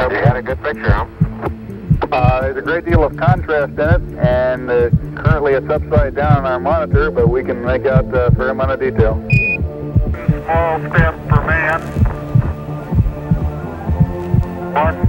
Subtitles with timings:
[0.00, 1.06] You got a good picture, huh?
[2.12, 4.90] Uh, there's a great deal of contrast in it, and uh,
[5.20, 8.70] currently it's upside down on our monitor, but we can make out a fair amount
[8.70, 9.14] of detail.
[10.44, 11.82] Small step for man.
[14.72, 15.07] One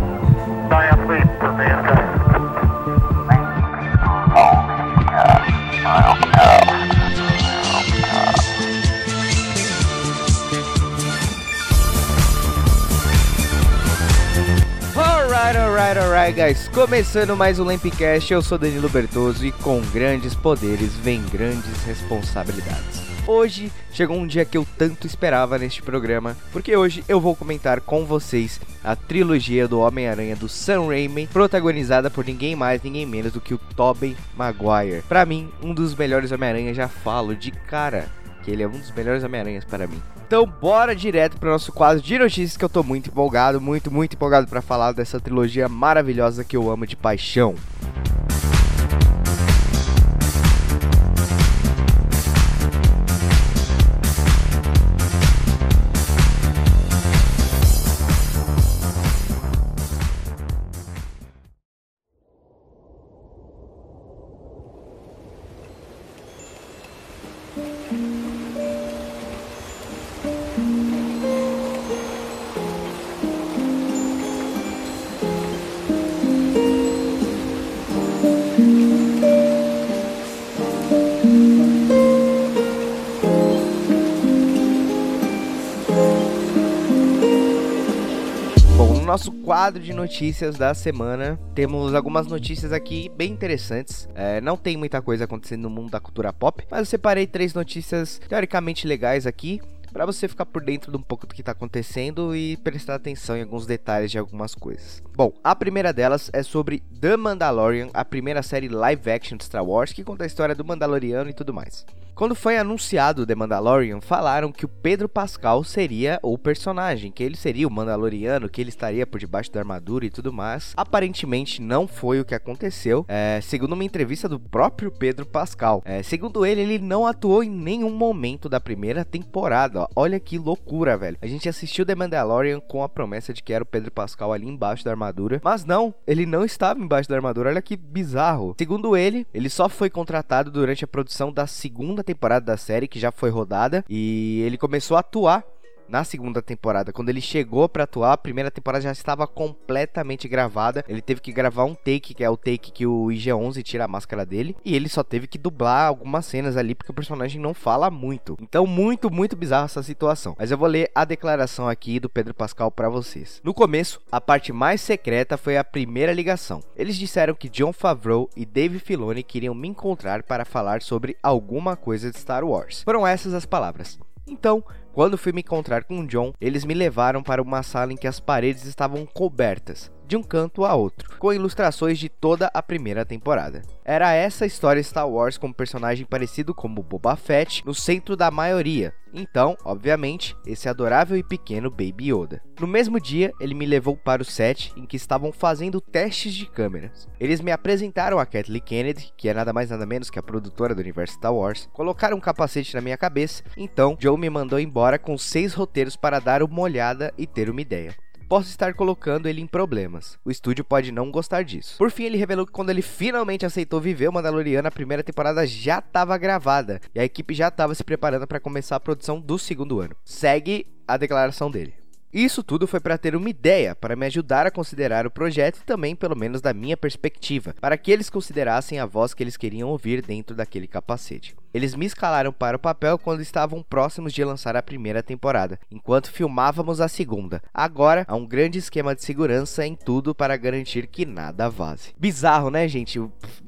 [15.89, 16.68] Alright, alright, guys.
[16.68, 23.02] Começando mais um Lampcast, eu sou Danilo Bertoso e com grandes poderes vem grandes responsabilidades.
[23.25, 27.82] Hoje chegou um dia que eu tanto esperava neste programa, porque hoje eu vou comentar
[27.82, 33.34] com vocês a trilogia do Homem-Aranha do Sam Raimi, protagonizada por ninguém mais, ninguém menos
[33.34, 35.02] do que o Tobey Maguire.
[35.09, 38.08] Pra mim, um dos melhores Homem-Aranha, já falo de cara
[38.44, 40.00] que ele é um dos melhores Homem-Aranhas para mim.
[40.30, 43.90] Então, bora direto para o nosso quadro de notícias que eu tô muito empolgado, muito,
[43.90, 47.56] muito empolgado para falar dessa trilogia maravilhosa que eu amo de paixão.
[47.56, 48.48] Bom,
[89.60, 94.08] quadro de notícias da semana, temos algumas notícias aqui bem interessantes.
[94.16, 97.54] É, não tem muita coisa acontecendo no mundo da cultura pop, mas eu separei três
[97.54, 99.60] notícias teoricamente legais aqui.
[99.92, 103.36] Pra você ficar por dentro de um pouco do que tá acontecendo e prestar atenção
[103.36, 105.04] em alguns detalhes de algumas coisas.
[105.14, 109.66] Bom, a primeira delas é sobre The Mandalorian, a primeira série live action de Star
[109.66, 111.86] Wars que conta a história do Mandaloriano e tudo mais.
[112.20, 117.38] Quando foi anunciado The Mandalorian, falaram que o Pedro Pascal seria o personagem, que ele
[117.38, 120.74] seria o Mandaloriano, que ele estaria por debaixo da armadura e tudo mais.
[120.76, 125.82] Aparentemente não foi o que aconteceu, é, segundo uma entrevista do próprio Pedro Pascal.
[125.86, 129.84] É, segundo ele, ele não atuou em nenhum momento da primeira temporada.
[129.84, 129.88] Ó.
[129.96, 131.18] Olha que loucura, velho.
[131.22, 134.46] A gente assistiu The Mandalorian com a promessa de que era o Pedro Pascal ali
[134.46, 137.47] embaixo da armadura, mas não, ele não estava embaixo da armadura.
[137.47, 138.56] Olha que bizarro.
[138.59, 142.99] Segundo ele, ele só foi contratado durante a produção da segunda temporada da série que
[142.99, 145.43] já foi rodada e ele começou a atuar
[145.89, 146.94] na segunda temporada.
[146.94, 150.85] Quando ele chegou para atuar, a primeira temporada já estava completamente gravada.
[150.88, 153.88] Ele teve que gravar um take, que é o take que o IG-11 tira a
[153.88, 157.53] máscara dele, e ele só teve que dublar algumas cenas ali porque o personagem não
[157.53, 158.38] fala muito.
[158.41, 160.35] Então, muito, muito bizarra essa situação.
[160.38, 163.41] Mas eu vou ler a declaração aqui do Pedro Pascal para vocês.
[163.44, 166.61] No começo, a parte mais secreta foi a primeira ligação.
[166.75, 171.75] Eles disseram que John Favreau e Dave Filoni queriam me encontrar para falar sobre alguma
[171.75, 172.83] coisa de Star Wars.
[172.83, 174.00] Foram essas as palavras.
[174.27, 174.63] Então,
[174.99, 178.19] quando fui me encontrar com John, eles me levaram para uma sala em que as
[178.19, 183.61] paredes estavam cobertas, de um canto a outro, com ilustrações de toda a primeira temporada.
[183.85, 188.29] Era essa história Star Wars com um personagem parecido como Boba Fett no centro da
[188.29, 188.93] maioria.
[189.13, 192.41] Então, obviamente, esse adorável e pequeno Baby Yoda.
[192.59, 196.45] No mesmo dia, ele me levou para o set em que estavam fazendo testes de
[196.45, 197.07] câmeras.
[197.19, 200.75] Eles me apresentaram a Kathleen Kennedy, que é nada mais nada menos que a produtora
[200.75, 204.99] do universo Star Wars, colocaram um capacete na minha cabeça, então Joe me mandou embora
[204.99, 207.95] com seis roteiros para dar uma olhada e ter uma ideia
[208.29, 210.19] posso estar colocando ele em problemas.
[210.23, 211.75] O estúdio pode não gostar disso.
[211.79, 215.47] Por fim, ele revelou que quando ele finalmente aceitou viver o Mandaloriano, a primeira temporada
[215.47, 219.39] já estava gravada e a equipe já estava se preparando para começar a produção do
[219.39, 219.95] segundo ano.
[220.06, 221.73] Segue a declaração dele.
[222.12, 225.63] Isso tudo foi para ter uma ideia, para me ajudar a considerar o projeto e
[225.63, 229.69] também, pelo menos da minha perspectiva, para que eles considerassem a voz que eles queriam
[229.69, 231.35] ouvir dentro daquele capacete.
[231.53, 236.12] Eles me escalaram para o papel quando estavam próximos de lançar a primeira temporada, enquanto
[236.12, 237.41] filmávamos a segunda.
[237.53, 241.94] Agora há um grande esquema de segurança em tudo para garantir que nada vaze.
[241.97, 243.00] Bizarro, né, gente?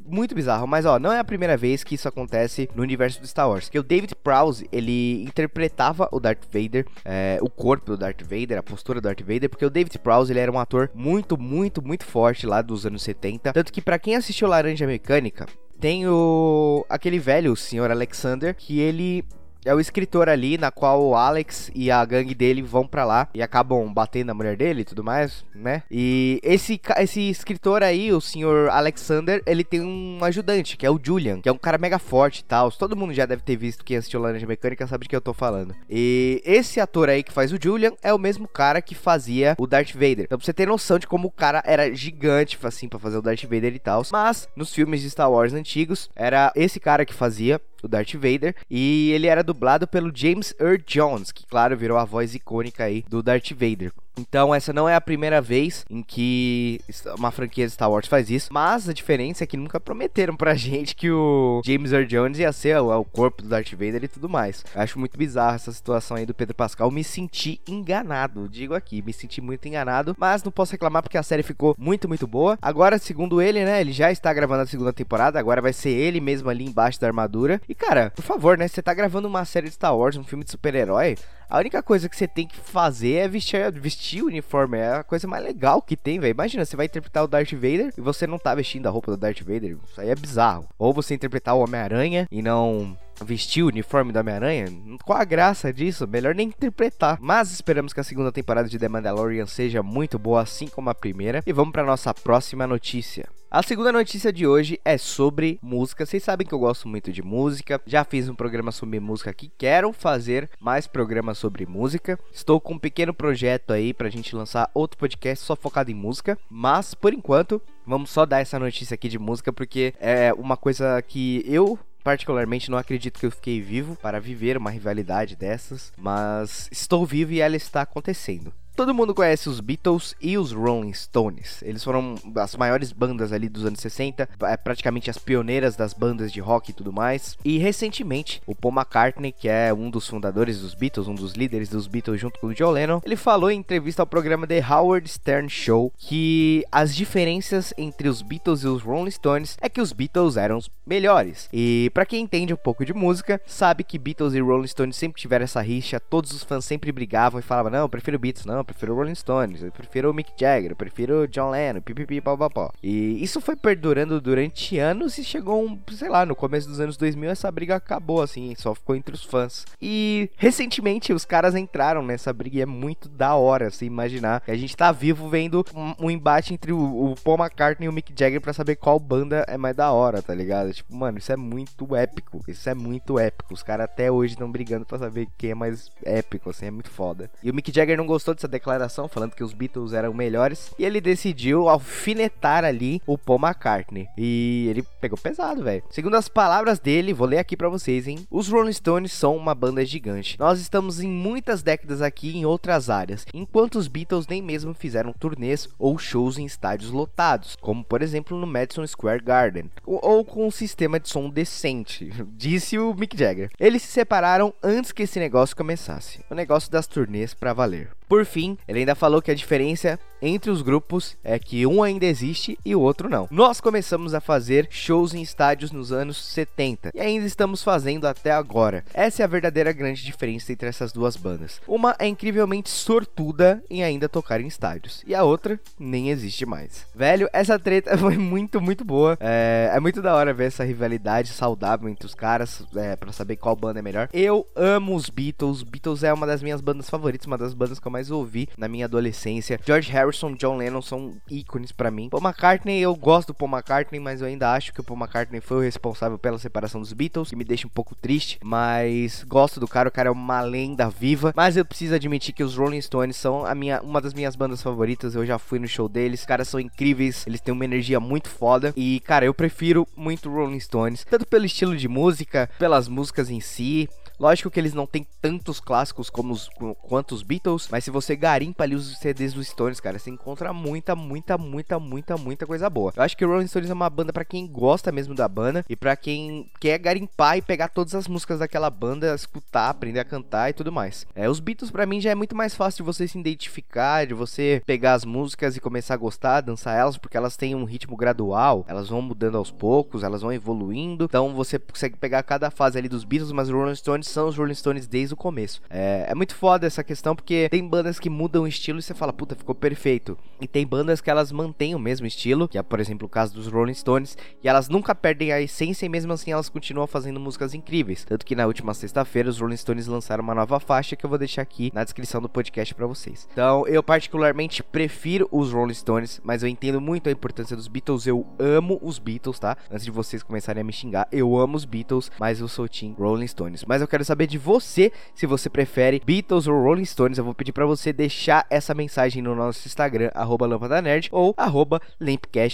[0.06, 3.28] Muito bizarro, mas ó, não é a primeira vez que isso acontece no universo do
[3.28, 3.70] Star Wars.
[3.70, 8.58] Que o David Prowse, ele interpretava o Darth Vader, é, o corpo do Darth Vader,
[8.58, 11.82] a postura do Darth Vader, porque o David Prowse, ele era um ator muito, muito,
[11.82, 13.54] muito forte lá dos anos 70.
[13.54, 15.46] Tanto que para quem assistiu Laranja Mecânica,
[15.82, 19.26] tem o aquele velho, o senhor Alexander, que ele
[19.66, 23.28] é o escritor ali, na qual o Alex e a gangue dele vão para lá
[23.34, 25.84] e acabam batendo a mulher dele e tudo mais, né?
[25.90, 31.00] E esse, esse escritor aí, o senhor Alexander, ele tem um ajudante, que é o
[31.02, 32.72] Julian, que é um cara mega forte e tal.
[32.72, 35.34] Todo mundo já deve ter visto quem assistiu Laranja Mecânica sabe de que eu tô
[35.34, 35.76] falando.
[35.90, 39.68] E esse ator aí que faz o Julian é o mesmo cara que fazia o
[39.68, 40.26] Darth Vader.
[40.26, 43.22] Então pra você ter noção de como o cara era gigante, assim, para fazer o
[43.22, 44.02] Darth Vader e tal.
[44.12, 48.56] Mas nos filmes de Star Wars antigos, era esse cara que fazia o Darth Vader,
[48.70, 53.04] e ele era dublado pelo James Earl Jones, que claro virou a voz icônica aí
[53.10, 53.92] do Darth Vader.
[54.18, 56.80] Então, essa não é a primeira vez em que
[57.18, 60.54] uma franquia de Star Wars faz isso, mas a diferença é que nunca prometeram pra
[60.56, 64.30] gente que o James Earl Jones ia ser o, corpo do Darth Vader e tudo
[64.30, 64.64] mais.
[64.76, 66.92] Eu acho muito bizarro essa situação aí do Pedro Pascal.
[66.92, 71.24] Me senti enganado, digo aqui, me senti muito enganado, mas não posso reclamar porque a
[71.24, 72.58] série ficou muito, muito boa.
[72.62, 76.20] Agora, segundo ele, né, ele já está gravando a segunda temporada, agora vai ser ele
[76.20, 77.62] mesmo ali embaixo da armadura.
[77.68, 80.44] E cara, por favor, né, você tá gravando uma série de Star Wars, um filme
[80.44, 81.16] de super-herói,
[81.52, 84.78] a única coisa que você tem que fazer é vestir, vestir o uniforme.
[84.78, 86.32] É a coisa mais legal que tem, velho.
[86.32, 89.18] Imagina, você vai interpretar o Darth Vader e você não tá vestindo a roupa do
[89.18, 89.78] Darth Vader.
[89.86, 90.66] Isso aí é bizarro.
[90.80, 94.66] Ou você interpretar o Homem-Aranha e não vestir o uniforme do Homem-Aranha,
[95.04, 96.08] qual a graça disso?
[96.08, 97.18] Melhor nem interpretar.
[97.22, 100.96] Mas esperamos que a segunda temporada de The Mandalorian seja muito boa, assim como a
[100.96, 101.44] primeira.
[101.46, 103.28] E vamos para nossa próxima notícia.
[103.54, 106.06] A segunda notícia de hoje é sobre música.
[106.06, 107.82] Vocês sabem que eu gosto muito de música.
[107.86, 109.52] Já fiz um programa sobre música aqui.
[109.58, 112.18] Quero fazer mais programas sobre música.
[112.32, 116.38] Estou com um pequeno projeto aí pra gente lançar outro podcast só focado em música.
[116.50, 121.02] Mas por enquanto, vamos só dar essa notícia aqui de música porque é uma coisa
[121.02, 126.68] que eu particularmente não acredito que eu fiquei vivo para viver uma rivalidade dessas, mas
[126.72, 128.54] estou vivo e ela está acontecendo.
[128.76, 131.62] Todo mundo conhece os Beatles e os Rolling Stones.
[131.62, 136.32] Eles foram as maiores bandas ali dos anos 60, é praticamente as pioneiras das bandas
[136.32, 137.38] de rock e tudo mais.
[137.44, 141.70] E recentemente, o Paul McCartney, que é um dos fundadores dos Beatles, um dos líderes
[141.70, 145.08] dos Beatles junto com o John Lennon, ele falou em entrevista ao programa The Howard
[145.08, 149.92] Stern Show que as diferenças entre os Beatles e os Rolling Stones é que os
[149.92, 151.50] Beatles eram os melhores.
[151.52, 155.22] E para quem entende um pouco de música, sabe que Beatles e Rolling Stones sempre
[155.22, 158.61] tiveram essa rixa, todos os fãs sempre brigavam e falavam: "Não, eu prefiro Beatles, não,
[158.62, 162.72] eu prefiro Rolling Stones, eu prefiro Mick Jagger, eu prefiro John Lennon, pipipi, papapó.
[162.82, 166.98] E isso foi perdurando durante anos e chegou, um, sei lá, no começo dos anos
[166.98, 169.66] 2000 essa briga acabou, assim, só ficou entre os fãs.
[169.82, 174.52] E recentemente os caras entraram nessa briga e é muito da hora, assim, imaginar que
[174.52, 177.94] a gente tá vivo vendo um, um embate entre o, o, Paul McCartney e o
[177.94, 180.74] Mick Jagger para saber qual banda é mais da hora, tá ligado?
[180.74, 183.54] Tipo, mano, isso é muito épico, isso é muito épico.
[183.54, 186.90] Os caras até hoje estão brigando para saber quem é mais épico, assim, é muito
[186.90, 187.30] foda.
[187.44, 190.72] E o Mick Jagger não gostou dessa declaração, falando que os Beatles eram melhores.
[190.78, 194.08] E ele decidiu alfinetar ali o Paul McCartney.
[194.18, 195.84] E ele pegou pesado, velho.
[195.90, 198.28] Segundo as palavras dele, vou ler aqui para vocês, hein?
[198.30, 200.38] Os Rolling Stones são uma banda gigante.
[200.40, 205.14] Nós estamos em muitas décadas aqui em outras áreas, enquanto os Beatles nem mesmo fizeram
[205.14, 210.48] turnês ou shows em estádios lotados, como por exemplo no Madison Square Garden, ou, com
[210.48, 213.50] um sistema de som decente, disse o Mick Jagger.
[213.60, 216.22] Eles se separaram antes que esse negócio começasse.
[216.30, 217.90] O negócio das turnês para valer.
[218.12, 222.06] Por fim, ele ainda falou que a diferença entre os grupos é que um ainda
[222.06, 223.28] existe e o outro não.
[223.32, 228.32] Nós começamos a fazer shows em estádios nos anos 70 e ainda estamos fazendo até
[228.32, 228.84] agora.
[228.94, 231.62] Essa é a verdadeira grande diferença entre essas duas bandas.
[231.68, 236.86] Uma é incrivelmente sortuda em ainda tocar em estádios e a outra nem existe mais.
[236.94, 239.18] Velho, essa treta foi muito, muito boa.
[239.20, 243.38] É, é muito da hora ver essa rivalidade saudável entre os caras é, para saber
[243.38, 244.10] qual banda é melhor.
[244.14, 245.64] Eu amo os Beatles.
[245.64, 248.68] Beatles é uma das minhas bandas favoritas, uma das bandas que eu mais ouvi na
[248.68, 249.60] minha adolescência.
[249.66, 252.10] George Harrison, John Lennon são ícones para mim.
[252.10, 255.42] Paul McCartney, eu gosto do Paul McCartney, mas eu ainda acho que o Paul McCartney
[255.42, 259.60] foi o responsável pela separação dos Beatles, que me deixa um pouco triste, mas gosto
[259.60, 261.34] do cara, o cara é uma lenda viva.
[261.36, 264.62] Mas eu preciso admitir que os Rolling Stones são a minha, uma das minhas bandas
[264.62, 265.16] favoritas.
[265.16, 268.30] Eu já fui no show deles, os caras são incríveis, eles têm uma energia muito
[268.30, 268.74] foda.
[268.76, 273.40] E, cara, eu prefiro muito Rolling Stones, tanto pelo estilo de música, pelas músicas em
[273.40, 273.90] si,
[274.22, 276.48] Lógico que eles não têm tantos clássicos como os,
[276.84, 280.54] quanto os Beatles, mas se você garimpa ali os CDs dos Stones, cara, você encontra
[280.54, 282.94] muita, muita, muita, muita, muita coisa boa.
[282.96, 285.66] Eu acho que o Rolling Stones é uma banda para quem gosta mesmo da banda
[285.68, 290.06] e para quem quer garimpar e pegar todas as músicas daquela banda, escutar, aprender a
[290.06, 291.08] cantar e tudo mais.
[291.16, 294.14] É, os Beatles para mim já é muito mais fácil de você se identificar, de
[294.14, 297.98] você pegar as músicas e começar a gostar, dançar elas, porque elas têm um ritmo
[297.98, 301.06] gradual, elas vão mudando aos poucos, elas vão evoluindo.
[301.06, 304.38] Então você consegue pegar cada fase ali dos Beatles, mas o Rolling Stones são os
[304.38, 305.62] Rolling Stones desde o começo.
[305.70, 308.94] É, é muito foda essa questão porque tem bandas que mudam o estilo e você
[308.94, 310.18] fala, puta, ficou perfeito.
[310.40, 313.34] E tem bandas que elas mantêm o mesmo estilo, que é, por exemplo, o caso
[313.34, 317.20] dos Rolling Stones, e elas nunca perdem a essência e mesmo assim elas continuam fazendo
[317.20, 318.04] músicas incríveis.
[318.04, 321.20] Tanto que na última sexta-feira os Rolling Stones lançaram uma nova faixa que eu vou
[321.20, 323.28] deixar aqui na descrição do podcast para vocês.
[323.32, 328.08] Então, eu particularmente prefiro os Rolling Stones, mas eu entendo muito a importância dos Beatles.
[328.08, 329.58] Eu amo os Beatles, tá?
[329.70, 332.94] Antes de vocês começarem a me xingar, eu amo os Beatles, mas eu sou Team
[332.98, 333.64] Rolling Stones.
[333.66, 337.18] Mas eu quero saber de você se você prefere Beatles ou Rolling Stones.
[337.18, 340.48] Eu vou pedir para você deixar essa mensagem no nosso Instagram, arroba
[340.82, 341.82] Nerd ou arroba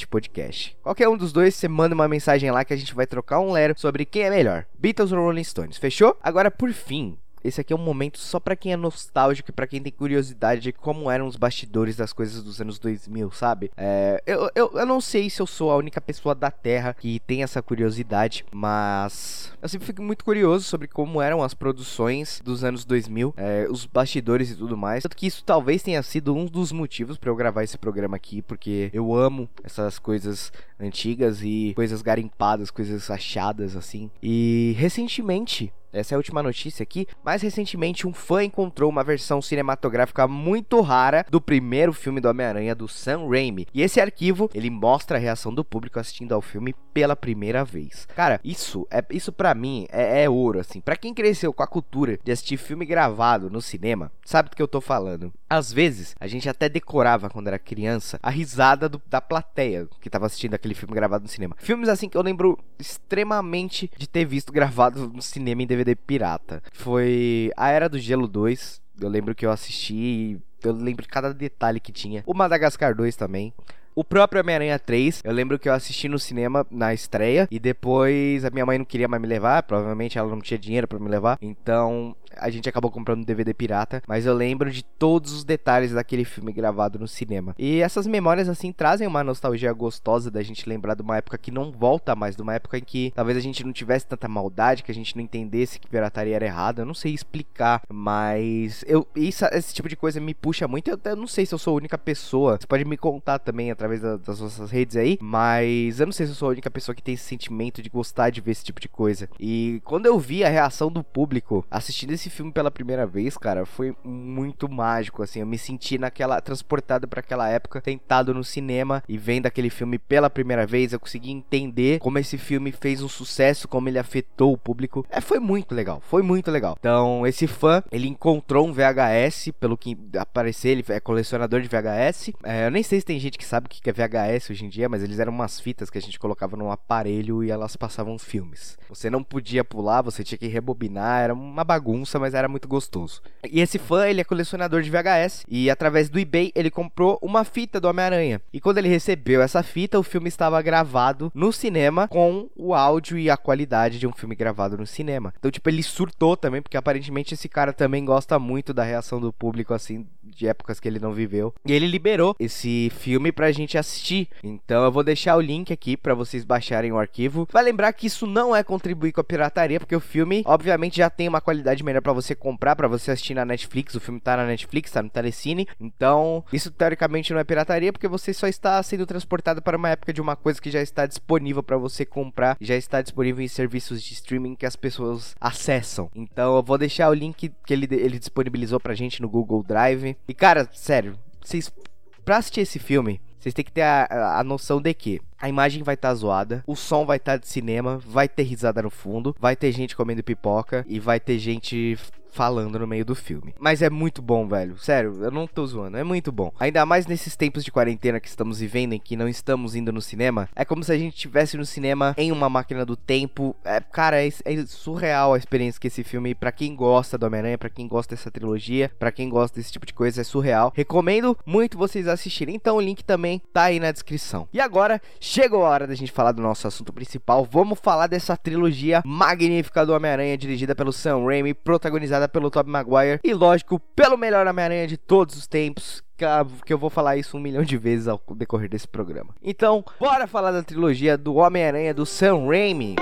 [0.09, 0.77] Podcast.
[0.81, 3.51] Qualquer um dos dois, você manda uma mensagem lá que a gente vai trocar um
[3.51, 5.77] lero sobre quem é melhor, Beatles ou Rolling Stones.
[5.77, 6.17] Fechou?
[6.21, 9.65] Agora, por fim, esse aqui é um momento só para quem é nostálgico e pra
[9.65, 13.71] quem tem curiosidade de como eram os bastidores das coisas dos anos 2000, sabe?
[13.77, 17.19] É, eu, eu, eu não sei se eu sou a única pessoa da Terra que
[17.21, 22.63] tem essa curiosidade, mas eu sempre fico muito curioso sobre como eram as produções dos
[22.63, 25.03] anos 2000, é, os bastidores e tudo mais.
[25.03, 28.41] Tanto que isso talvez tenha sido um dos motivos para eu gravar esse programa aqui,
[28.41, 34.11] porque eu amo essas coisas antigas e coisas garimpadas, coisas achadas assim.
[34.21, 37.07] E recentemente essa é a última notícia aqui.
[37.23, 42.75] Mais recentemente, um fã encontrou uma versão cinematográfica muito rara do primeiro filme do Homem-Aranha
[42.75, 43.67] do Sam Raimi.
[43.73, 48.07] E esse arquivo, ele mostra a reação do público assistindo ao filme pela primeira vez.
[48.15, 50.81] Cara, isso é isso para mim é, é, ouro assim.
[50.81, 54.61] Para quem cresceu com a cultura de assistir filme gravado no cinema, sabe do que
[54.61, 55.31] eu tô falando.
[55.49, 60.09] Às vezes, a gente até decorava quando era criança a risada do, da plateia que
[60.09, 61.55] tava assistindo aquele filme gravado no cinema.
[61.59, 66.61] Filmes assim que eu lembro extremamente de ter visto gravado no cinema em pirata.
[66.71, 68.81] Foi A Era do Gelo 2.
[68.99, 72.23] Eu lembro que eu assisti eu lembro de cada detalhe que tinha.
[72.25, 73.53] O Madagascar 2 também.
[73.95, 78.45] O próprio Homem-Aranha 3, eu lembro que eu assisti no cinema na estreia e depois
[78.45, 81.09] a minha mãe não queria mais me levar, provavelmente ela não tinha dinheiro para me
[81.09, 81.39] levar.
[81.41, 85.91] Então, a gente acabou comprando um DVD pirata, mas eu lembro de todos os detalhes
[85.91, 87.55] daquele filme gravado no cinema.
[87.57, 91.51] E essas memórias, assim, trazem uma nostalgia gostosa da gente lembrar de uma época que
[91.51, 94.83] não volta mais, de uma época em que talvez a gente não tivesse tanta maldade,
[94.83, 96.81] que a gente não entendesse que pirataria era errada.
[96.81, 100.89] Eu não sei explicar, mas eu isso, esse tipo de coisa me puxa muito.
[100.89, 102.57] Eu, eu não sei se eu sou a única pessoa.
[102.59, 106.25] Você pode me contar também através da, das nossas redes aí, mas eu não sei
[106.25, 108.63] se eu sou a única pessoa que tem esse sentimento de gostar de ver esse
[108.63, 109.29] tipo de coisa.
[109.39, 113.37] E quando eu vi a reação do público assistindo esse esse filme pela primeira vez,
[113.37, 115.39] cara, foi muito mágico, assim.
[115.39, 116.39] Eu me senti naquela.
[116.41, 120.99] transportado para aquela época, tentado no cinema e vendo aquele filme pela primeira vez, eu
[120.99, 125.05] consegui entender como esse filme fez um sucesso, como ele afetou o público.
[125.09, 126.75] É, foi muito legal, foi muito legal.
[126.79, 132.31] Então, esse fã, ele encontrou um VHS, pelo que aparecer, ele é colecionador de VHS.
[132.43, 134.69] É, eu nem sei se tem gente que sabe o que é VHS hoje em
[134.69, 138.19] dia, mas eles eram umas fitas que a gente colocava num aparelho e elas passavam
[138.19, 138.77] filmes.
[138.89, 143.21] Você não podia pular, você tinha que rebobinar, era uma bagunça mas era muito gostoso.
[143.49, 147.43] E esse fã, ele é colecionador de VHS e através do eBay ele comprou uma
[147.43, 148.41] fita do Homem-Aranha.
[148.51, 153.17] E quando ele recebeu essa fita, o filme estava gravado no cinema com o áudio
[153.17, 155.33] e a qualidade de um filme gravado no cinema.
[155.37, 159.33] Então, tipo, ele surtou também, porque aparentemente esse cara também gosta muito da reação do
[159.33, 161.53] público, assim, de épocas que ele não viveu.
[161.65, 164.27] E ele liberou esse filme pra gente assistir.
[164.43, 167.47] Então eu vou deixar o link aqui para vocês baixarem o arquivo.
[167.51, 171.09] Vai lembrar que isso não é contribuir com a pirataria, porque o filme, obviamente, já
[171.09, 173.95] tem uma qualidade melhor para você comprar, para você assistir na Netflix.
[173.95, 175.67] O filme tá na Netflix, tá no Telecine.
[175.79, 180.13] Então, isso teoricamente não é pirataria, porque você só está sendo transportado para uma época
[180.13, 184.01] de uma coisa que já está disponível para você comprar, já está disponível em serviços
[184.01, 186.09] de streaming que as pessoas acessam.
[186.15, 190.15] Então, eu vou deixar o link que ele, ele disponibilizou pra gente no Google Drive.
[190.27, 191.71] E cara, sério, vocês
[192.23, 195.83] pra assistir esse filme, vocês têm que ter a, a noção de que a imagem
[195.83, 198.89] vai estar tá zoada, o som vai estar tá de cinema, vai ter risada no
[198.89, 201.97] fundo, vai ter gente comendo pipoca e vai ter gente
[202.37, 203.55] falando no meio do filme.
[203.59, 204.77] Mas é muito bom, velho.
[204.77, 205.97] Sério, eu não tô zoando.
[205.97, 206.51] É muito bom.
[206.59, 210.03] Ainda mais nesses tempos de quarentena que estamos vivendo, em que não estamos indo no
[210.03, 210.47] cinema.
[210.55, 213.55] É como se a gente estivesse no cinema em uma máquina do tempo.
[213.65, 217.57] É, cara, é, é surreal a experiência que esse filme, para quem gosta do Homem-Aranha,
[217.57, 220.71] pra quem gosta dessa trilogia, para quem gosta desse tipo de coisa, é surreal.
[220.75, 222.53] Recomendo muito vocês assistirem.
[222.53, 224.47] Então o link também tá aí na descrição.
[224.53, 227.43] E agora, chegou a hora da gente falar do nosso assunto principal.
[227.49, 233.19] Vamos falar dessa trilogia magnífica do Homem-Aranha, dirigida pelo Sam Raimi, protagonizada pelo Tobey Maguire
[233.23, 236.03] e, lógico, pelo melhor Homem-Aranha de todos os tempos,
[236.65, 239.35] que eu vou falar isso um milhão de vezes ao decorrer desse programa.
[239.41, 242.95] Então, bora falar da trilogia do Homem-Aranha do Sam Raimi.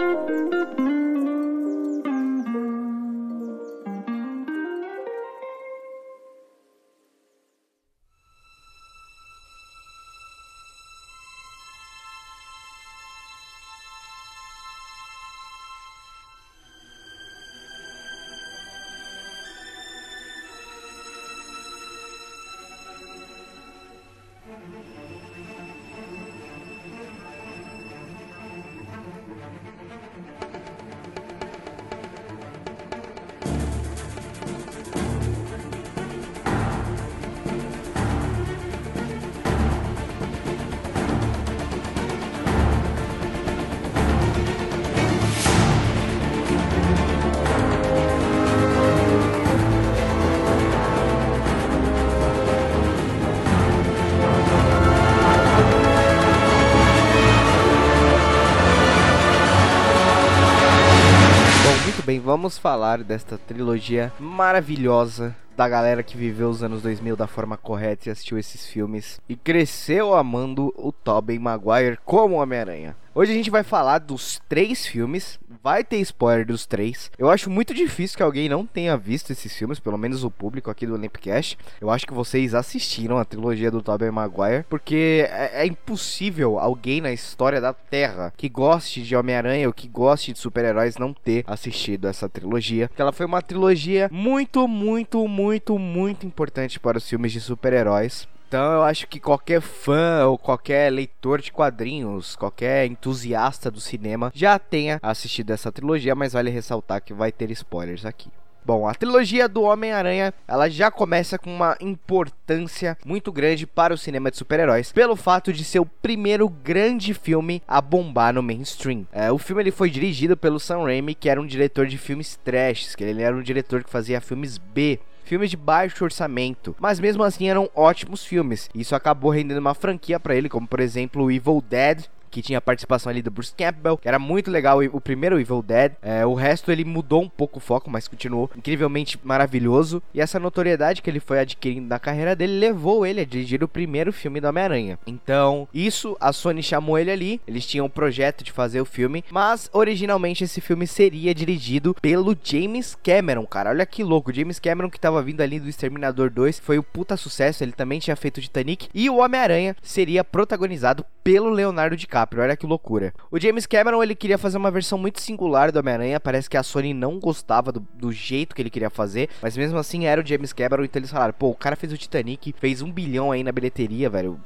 [62.13, 68.07] Vamos falar desta trilogia maravilhosa da galera que viveu os anos 2000 da forma correta
[68.07, 72.95] e assistiu esses filmes e cresceu amando o Tobey Maguire como Homem-Aranha.
[73.17, 77.09] Hoje a gente vai falar dos três filmes, vai ter spoiler dos três.
[77.17, 80.69] Eu acho muito difícil que alguém não tenha visto esses filmes, pelo menos o público
[80.69, 81.57] aqui do Olympicast.
[81.79, 86.99] Eu acho que vocês assistiram a trilogia do Tobey Maguire, porque é, é impossível alguém
[86.99, 91.45] na história da Terra que goste de Homem-Aranha ou que goste de super-heróis não ter
[91.47, 92.91] assistido essa trilogia.
[92.97, 98.27] Ela foi uma trilogia muito, muito, muito, muito importante para os filmes de super-heróis.
[98.47, 104.31] Então eu acho que qualquer fã ou qualquer leitor de quadrinhos, qualquer entusiasta do cinema
[104.33, 108.29] já tenha assistido essa trilogia, mas vale ressaltar que vai ter spoilers aqui.
[108.65, 113.97] Bom, a trilogia do Homem-Aranha, ela já começa com uma importância muito grande para o
[113.97, 119.05] cinema de super-heróis, pelo fato de ser o primeiro grande filme a bombar no mainstream.
[119.11, 122.39] É, o filme ele foi dirigido pelo Sam Raimi, que era um diretor de filmes
[122.43, 126.99] trash, que ele era um diretor que fazia filmes B, filmes de baixo orçamento, mas
[126.99, 128.69] mesmo assim eram ótimos filmes.
[128.73, 132.05] Isso acabou rendendo uma franquia para ele, como por exemplo Evil Dead,
[132.35, 135.61] que tinha a participação ali do Bruce Campbell, que era muito legal o primeiro Evil
[135.61, 135.93] Dead.
[136.01, 140.03] É, o resto ele mudou um pouco o foco, mas continuou incrivelmente maravilhoso.
[140.13, 143.69] E essa notoriedade que ele foi adquirindo na carreira dele levou ele a dirigir o
[143.69, 144.99] primeiro filme do Homem-Aranha.
[145.07, 147.41] Então, isso a Sony chamou ele ali.
[147.47, 152.35] Eles tinham um projeto de fazer o filme, mas originalmente esse filme seria dirigido pelo
[152.43, 153.69] James Cameron, cara.
[153.69, 156.83] Olha que louco, James Cameron que tava vindo ali do Exterminador 2, foi o um
[156.83, 162.24] puta sucesso, ele também tinha feito Titanic e o Homem-Aranha seria protagonizado pelo Leonardo DiCaprio.
[162.25, 163.13] DiCaprio, olha que loucura.
[163.31, 166.63] O James Cameron, ele queria fazer uma versão muito singular do Homem-Aranha, parece que a
[166.63, 170.25] Sony não gostava do, do, jeito que ele queria fazer, mas mesmo assim era o
[170.25, 173.43] James Cameron, então eles falaram, pô, o cara fez o Titanic, fez um bilhão aí
[173.43, 174.39] na bilheteria, velho.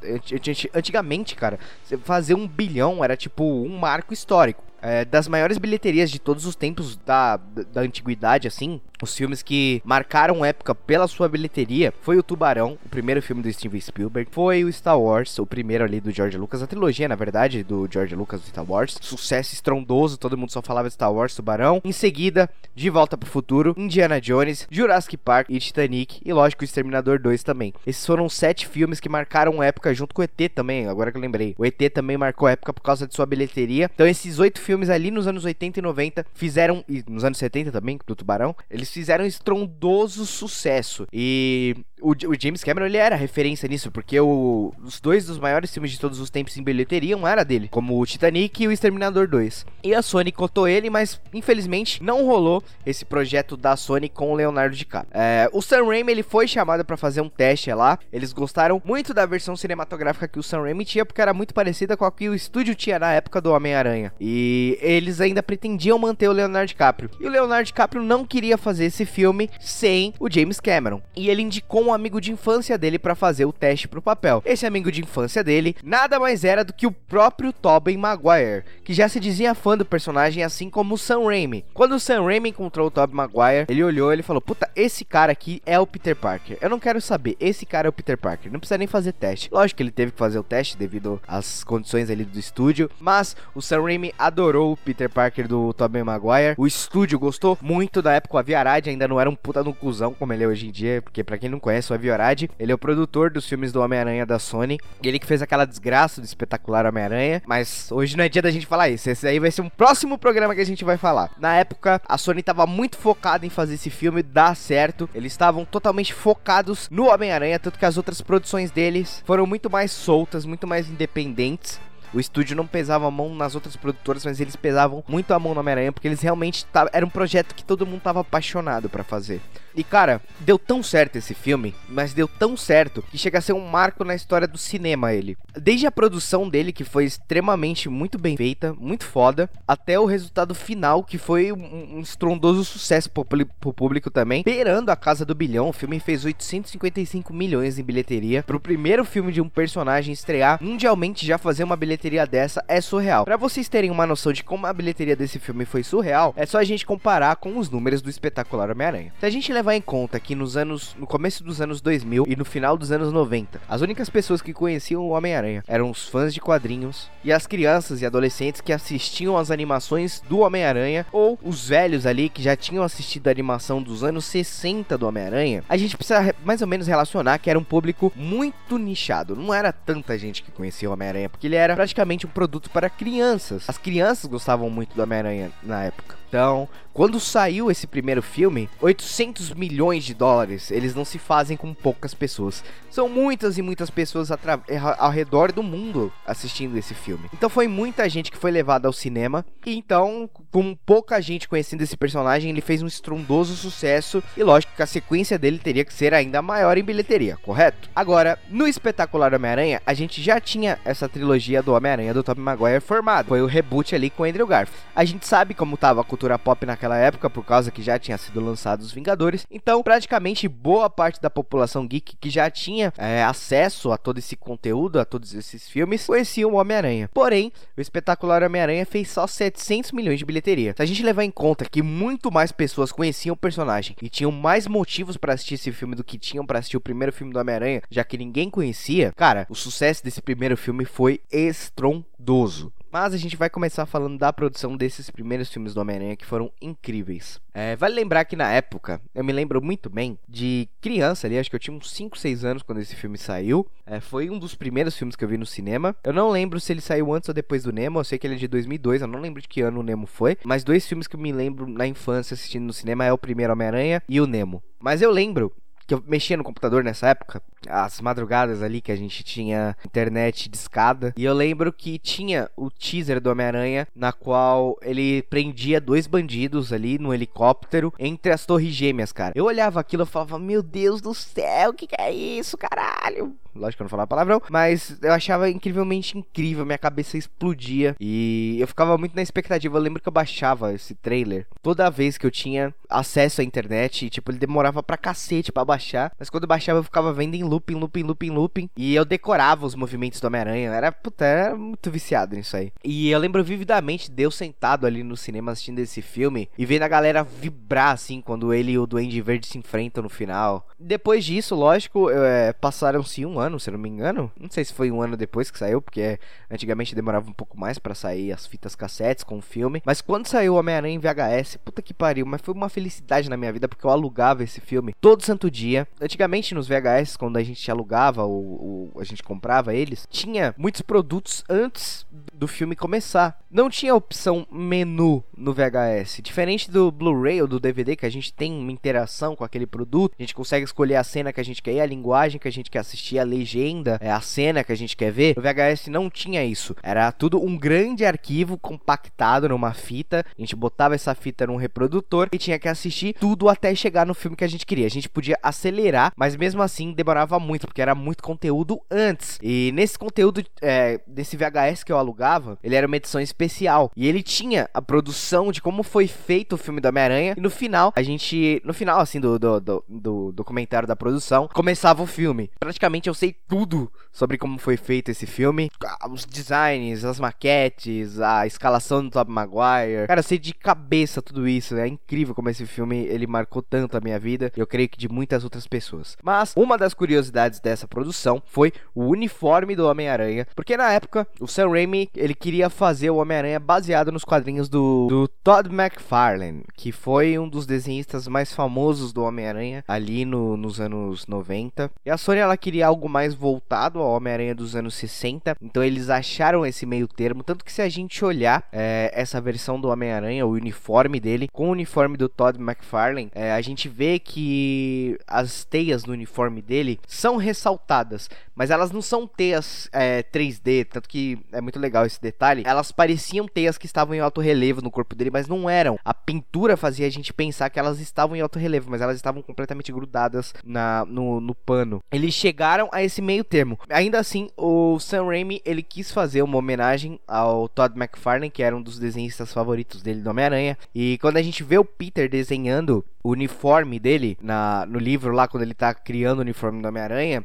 [0.74, 1.58] Antigamente, cara,
[2.04, 4.69] fazer um bilhão era tipo um marco histórico.
[4.82, 9.42] É, das maiores bilheterias de todos os tempos da, da, da antiguidade, assim, os filmes
[9.42, 14.30] que marcaram época pela sua bilheteria foi o Tubarão, o primeiro filme do Steven Spielberg,
[14.32, 17.88] foi o Star Wars, o primeiro ali do George Lucas, a trilogia, na verdade, do
[17.90, 18.98] George Lucas do Star Wars.
[19.00, 21.82] Sucesso estrondoso, todo mundo só falava de Star Wars, Tubarão.
[21.84, 26.66] Em seguida, De Volta pro Futuro, Indiana Jones, Jurassic Park e Titanic, e lógico, o
[26.66, 27.74] Exterminador 2 também.
[27.88, 31.22] Esses foram sete filmes que marcaram época junto com o ET também, agora que eu
[31.22, 31.56] lembrei.
[31.58, 33.90] O ET também marcou época por causa de sua bilheteria.
[33.94, 37.72] Então esses oito filmes ali nos anos 80 e 90 fizeram, e nos anos 70
[37.72, 41.08] também, do Tubarão, eles fizeram estrondoso sucesso.
[41.12, 45.74] E o, o, James Cameron ele era referência nisso, porque o, os dois dos maiores
[45.74, 49.28] filmes de todos os tempos em bilheteria era dele, como o Titanic e o Exterminador
[49.28, 49.66] 2.
[49.84, 54.36] E a Sony cotou ele, mas infelizmente não rolou esse projeto da Sony com o
[54.36, 55.12] Leonardo DiCaprio.
[55.14, 57.98] É, o Sam Raimi ele foi chamado para fazer um teste lá.
[58.14, 61.98] Eles gostaram muito da versão cinematográfica que o Sam Raimi tinha, porque era muito parecida
[61.98, 64.14] com a que o estúdio tinha na época do Homem-Aranha.
[64.20, 67.10] E eles ainda pretendiam manter o Leonardo DiCaprio.
[67.20, 71.02] E o Leonardo DiCaprio não queria fazer esse filme sem o James Cameron.
[71.16, 74.42] E ele indicou um amigo de infância dele para fazer o teste pro papel.
[74.46, 78.94] Esse amigo de infância dele nada mais era do que o próprio Tobey Maguire, que
[78.94, 81.66] já se dizia fã do personagem assim como o Sam Raimi.
[81.74, 85.32] Quando o Sam Raimi encontrou o Tobey Maguire, ele olhou e falou: "Puta, esse cara
[85.32, 86.58] aqui é o Peter Parker.
[86.62, 88.52] Eu não quero saber, esse cara é o Peter Parker.
[88.52, 89.50] Não precisa nem fazer teste".
[89.52, 93.36] Lógico que ele teve que fazer o teste devido às condições ali do estúdio, mas
[93.54, 96.56] o Sam Raimi adorou o Peter Parker do Tobey Maguire.
[96.58, 99.74] O estúdio gostou muito da época, o Avi Arad ainda não era um puta no
[99.74, 102.44] cuzão como ele é hoje em dia, porque para quem não conhece, o Avi Arad,
[102.60, 106.22] ele é o produtor dos filmes do Homem-Aranha da Sony, ele que fez aquela desgraça
[106.22, 109.52] do espetacular Homem-Aranha, mas hoje não é dia da gente falar isso, esse aí vai
[109.52, 111.32] ser um próximo programa que a gente vai falar.
[111.38, 115.66] Na época, a Sony tava muito focada em fazer esse filme dar certo, eles estavam
[115.66, 120.68] totalmente focados no Homem-Aranha, tanto que as outras produções deles foram muito mais soltas, muito
[120.68, 121.80] mais independentes,
[122.14, 125.54] o estúdio não pesava a mão nas outras produtoras, mas eles pesavam muito a mão
[125.54, 129.42] no Homem-Aranha, porque eles realmente era um projeto que todo mundo tava apaixonado para fazer.
[129.80, 133.54] E cara, deu tão certo esse filme, mas deu tão certo que chega a ser
[133.54, 135.38] um marco na história do cinema ele.
[135.56, 140.54] Desde a produção dele, que foi extremamente muito bem feita, muito foda, até o resultado
[140.54, 145.34] final, que foi um, um estrondoso sucesso pro, pro público também, beirando a casa do
[145.34, 145.70] bilhão.
[145.70, 148.44] O filme fez 855 milhões em bilheteria.
[148.44, 153.24] Pro primeiro filme de um personagem estrear mundialmente já fazer uma bilheteria dessa é surreal.
[153.24, 156.58] Para vocês terem uma noção de como a bilheteria desse filme foi surreal, é só
[156.58, 159.14] a gente comparar com os números do espetacular Homem-Aranha.
[159.18, 162.36] Se a gente levar em conta que nos anos, no começo dos anos 2000 e
[162.36, 166.34] no final dos anos 90, as únicas pessoas que conheciam o Homem-Aranha eram os fãs
[166.34, 171.70] de quadrinhos e as crianças e adolescentes que assistiam às animações do Homem-Aranha ou os
[171.70, 175.96] velhos ali que já tinham assistido a animação dos anos 60 do Homem-Aranha, a gente
[175.96, 179.36] precisa mais ou menos relacionar que era um público muito nichado.
[179.36, 182.90] Não era tanta gente que conhecia o Homem-Aranha, porque ele era praticamente um produto para
[182.90, 183.66] crianças.
[183.68, 186.19] As crianças gostavam muito do Homem-Aranha na época.
[186.30, 191.74] Então, quando saiu esse primeiro filme, 800 milhões de dólares, eles não se fazem com
[191.74, 192.64] poucas pessoas.
[192.92, 197.30] São muitas e muitas pessoas ao redor do mundo assistindo esse filme.
[197.34, 199.46] Então foi muita gente que foi levada ao cinema.
[199.66, 204.22] E então, com pouca gente conhecendo esse personagem, ele fez um estrondoso sucesso.
[204.38, 207.90] E lógico que a sequência dele teria que ser ainda maior em bilheteria, correto?
[207.96, 212.82] Agora, no espetacular Homem-Aranha, a gente já tinha essa trilogia do Homem-Aranha do Tobey Maguire
[212.82, 213.30] formada.
[213.30, 214.84] Foi o reboot ali com o Andrew Garfield.
[214.96, 218.18] A gente sabe como tava a cultura pop naquela época, por causa que já tinha
[218.18, 219.48] sido lançado os Vingadores.
[219.50, 224.36] Então, praticamente boa parte da população geek que já tinha é, acesso a todo esse
[224.36, 227.10] conteúdo, a todos esses filmes, conhecia o Homem-Aranha.
[227.14, 230.74] Porém, o espetacular Homem-Aranha fez só 700 milhões de bilheteria.
[230.76, 234.32] Se a gente levar em conta que muito mais pessoas conheciam o personagem e tinham
[234.32, 237.40] mais motivos para assistir esse filme do que tinham para assistir o primeiro filme do
[237.40, 242.74] Homem-Aranha, já que ninguém conhecia, cara, o sucesso desse primeiro filme foi estrondoso.
[242.92, 246.52] Mas a gente vai começar falando da produção desses primeiros filmes do Homem-Aranha que foram
[246.62, 247.40] incríveis.
[247.54, 251.50] É, vale lembrar que na época, eu me lembro muito bem de criança ali, acho
[251.50, 253.68] que eu tinha uns 5, 6 anos quando esse filme saiu.
[253.86, 255.96] É, foi um dos primeiros filmes que eu vi no cinema.
[256.04, 258.36] Eu não lembro se ele saiu antes ou depois do Nemo, eu sei que ele
[258.36, 260.38] é de 2002, eu não lembro de que ano o Nemo foi.
[260.44, 263.54] Mas dois filmes que eu me lembro na infância assistindo no cinema é o primeiro
[263.54, 264.64] Homem-Aranha e o Nemo.
[264.80, 265.54] Mas eu lembro
[265.90, 270.48] que eu mexia no computador nessa época, as madrugadas ali que a gente tinha internet
[270.48, 275.82] de escada, e eu lembro que tinha o teaser do Homem-Aranha, na qual ele prendia
[275.82, 279.34] dois bandidos ali no helicóptero entre as torres gêmeas, cara.
[279.36, 283.36] Eu olhava aquilo e falava, meu Deus do céu, o que, que é isso, caralho?
[283.60, 288.58] Lógico que eu não falava palavrão, mas eu achava incrivelmente incrível, minha cabeça explodia e
[288.60, 289.78] eu ficava muito na expectativa.
[289.78, 294.06] Eu lembro que eu baixava esse trailer toda vez que eu tinha acesso à internet
[294.06, 297.36] e, tipo, ele demorava pra cacete pra baixar, mas quando eu baixava eu ficava vendo
[297.36, 300.72] em looping, looping, looping, looping e eu decorava os movimentos do Homem-Aranha.
[300.72, 302.72] Era, puta, era muito viciado nisso aí.
[302.84, 306.84] E eu lembro vividamente de eu sentado ali no cinema assistindo esse filme e vendo
[306.84, 310.68] a galera vibrar assim quando ele e o Duende Verde se enfrentam no final.
[310.80, 314.30] Depois disso, lógico, é, passaram-se um ano, se eu não me engano.
[314.38, 316.20] Não sei se foi um ano depois que saiu, porque
[316.52, 319.82] antigamente demorava um pouco mais para sair as fitas cassetes com o filme.
[319.86, 323.54] Mas quando saiu Homem-Aranha em VHS, puta que pariu, mas foi uma felicidade na minha
[323.54, 325.88] vida porque eu alugava esse filme todo santo dia.
[326.02, 330.82] Antigamente nos VHS, quando a gente alugava ou, ou a gente comprava eles, tinha muitos
[330.82, 333.40] produtos antes do filme começar.
[333.50, 336.22] Não tinha opção menu no VHS.
[336.22, 340.14] Diferente do Blu-ray ou do DVD, que a gente tem uma interação com aquele produto,
[340.18, 342.70] a gente consegue escolher a cena que a gente quer, a linguagem que a gente
[342.70, 345.36] quer assistir, a legenda, é a cena que a gente quer ver.
[345.36, 346.76] No VHS não tinha isso.
[346.82, 350.26] Era tudo um grande arquivo compactado numa fita.
[350.38, 354.14] A gente botava essa fita num reprodutor e tinha que assistir tudo até chegar no
[354.14, 354.86] filme que a gente queria.
[354.86, 359.40] A gente podia acelerar, mas mesmo assim demorava muito, porque era muito conteúdo antes.
[359.42, 363.92] E nesse conteúdo, é, desse VHS que eu alugava, ele era uma edição especial.
[363.96, 367.36] E ele tinha a produção de como foi feito o filme do Homem-Aranha.
[367.38, 368.62] E no final, a gente.
[368.66, 372.50] No final, assim, do, do, do, do documentário da produção, começava o filme.
[372.60, 375.70] Praticamente eu sei tudo sobre como foi feito esse filme.
[376.10, 380.08] Os designs, as maquetes, a escalação do Tobey Maguire.
[380.08, 381.76] Cara, eu sei de cabeça tudo isso.
[381.76, 384.52] É incrível como esse filme ele marcou tanto a minha vida.
[384.56, 386.16] Eu creio que de muitas outras pessoas.
[386.24, 390.48] Mas uma das curiosidades dessa produção foi o uniforme do Homem-Aranha.
[390.56, 395.08] Porque na época, o Sam Raimi ele queria fazer o Homem-Aranha baseado nos quadrinhos do,
[395.08, 400.80] do Todd McFarlane, que foi um dos desenhistas mais famosos do Homem-Aranha ali no, nos
[400.80, 401.92] anos 90.
[402.06, 406.10] E a Sony ela queria algo mais voltado ao Homem-Aranha dos anos 60, então eles
[406.10, 407.44] acharam esse meio termo.
[407.44, 411.68] Tanto que se a gente olhar é, essa versão do Homem-Aranha, o uniforme dele, com
[411.68, 417.00] o uniforme do Todd McFarlane, é, a gente vê que as teias no uniforme dele
[417.08, 422.22] são ressaltadas, mas elas não são teias é, 3D, tanto que é muito legal esse
[422.22, 425.98] detalhe, elas pareciam teias que estavam em alto relevo no corpo dele, mas não eram.
[426.04, 429.42] A pintura fazia a gente pensar que elas estavam em alto relevo, mas elas estavam
[429.42, 432.04] completamente grudadas na, no, no pano.
[432.12, 433.80] Eles chegaram a esse meio termo.
[433.90, 438.76] Ainda assim, o Sam Raimi, ele quis fazer uma homenagem ao Todd McFarlane, que era
[438.76, 440.78] um dos desenhistas favoritos dele do Homem-Aranha.
[440.94, 445.48] E quando a gente vê o Peter desenhando o uniforme dele na, no livro lá,
[445.48, 447.44] quando ele tá criando o uniforme do Homem-Aranha,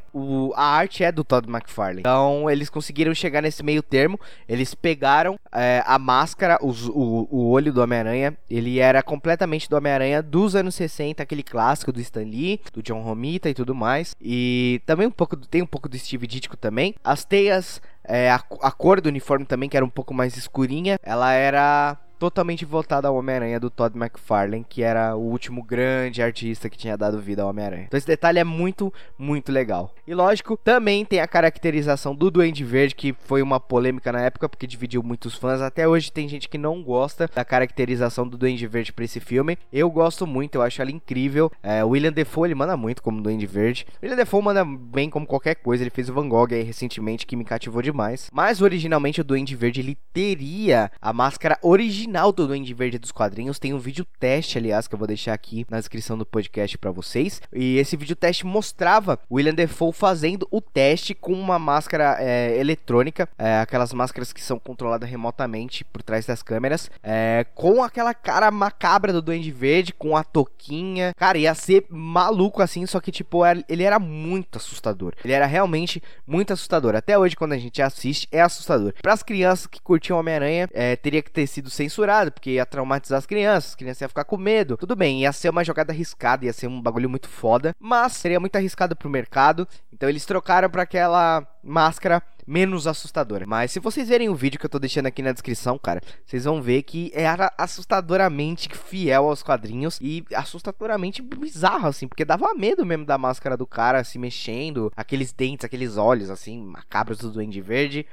[0.55, 1.99] a arte é do Todd McFarlane.
[1.99, 4.19] Então, eles conseguiram chegar nesse meio termo.
[4.47, 8.37] Eles pegaram é, a máscara, os, o, o olho do Homem-Aranha.
[8.49, 13.01] Ele era completamente do Homem-Aranha dos anos 60, aquele clássico do Stan Lee, do John
[13.01, 14.15] Romita e tudo mais.
[14.21, 16.95] E também um pouco tem um pouco do Steve Ditko também.
[17.03, 20.99] As teias é, a, a, cor do uniforme também, que era um pouco mais escurinha,
[21.03, 26.69] ela era totalmente voltada ao Homem-Aranha do Todd McFarlane, que era o último grande artista
[26.69, 27.85] que tinha dado vida ao Homem-Aranha.
[27.87, 29.93] Então esse detalhe é muito, muito legal.
[30.07, 34.47] E lógico, também tem a caracterização do Duende Verde, que foi uma polêmica na época,
[34.47, 35.61] porque dividiu muitos fãs.
[35.61, 39.57] Até hoje tem gente que não gosta da caracterização do Duende Verde para esse filme.
[39.71, 41.51] Eu gosto muito, eu acho ela incrível.
[41.61, 43.85] É, William Defoe, ele manda muito como Duende Verde.
[44.01, 45.83] William Defoe manda bem como qualquer coisa.
[45.83, 48.29] Ele fez o Van Gogh aí recentemente, que me cativou demais.
[48.31, 53.59] Mas originalmente o Duende Verde, ele teria a máscara original do Duende Verde dos quadrinhos.
[53.59, 56.91] Tem um vídeo teste, aliás, que eu vou deixar aqui na descrição do podcast para
[56.91, 57.41] vocês.
[57.53, 63.27] E esse vídeo teste mostrava William Defoe fazendo o teste com uma máscara é, eletrônica,
[63.37, 68.51] é, aquelas máscaras que são controladas remotamente por trás das câmeras, é, com aquela cara
[68.51, 71.13] macabra do Duende Verde, com a toquinha.
[71.17, 75.13] Cara, ia ser maluco assim, só que tipo, ele era muito assustador.
[75.23, 76.95] Ele era realmente muito assustador.
[76.95, 78.93] Até hoje, quando a gente assiste, é assustador.
[79.01, 83.17] Para as crianças que curtiam Homem-Aranha, é, teria que ter sido censurado, porque ia traumatizar
[83.17, 84.75] as crianças, as crianças iam ficar com medo.
[84.75, 88.39] Tudo bem, ia ser uma jogada arriscada, ia ser um bagulho muito foda, mas seria
[88.39, 89.67] muito arriscado pro mercado.
[89.93, 93.45] Então eles trocaram para aquela máscara menos assustadora.
[93.45, 96.45] Mas se vocês verem o vídeo que eu tô deixando aqui na descrição, cara, vocês
[96.45, 102.85] vão ver que era assustadoramente fiel aos quadrinhos e assustadoramente bizarro, assim, porque dava medo
[102.85, 107.61] mesmo da máscara do cara se mexendo, aqueles dentes, aqueles olhos, assim, macabros do Duende
[107.61, 108.05] Verde.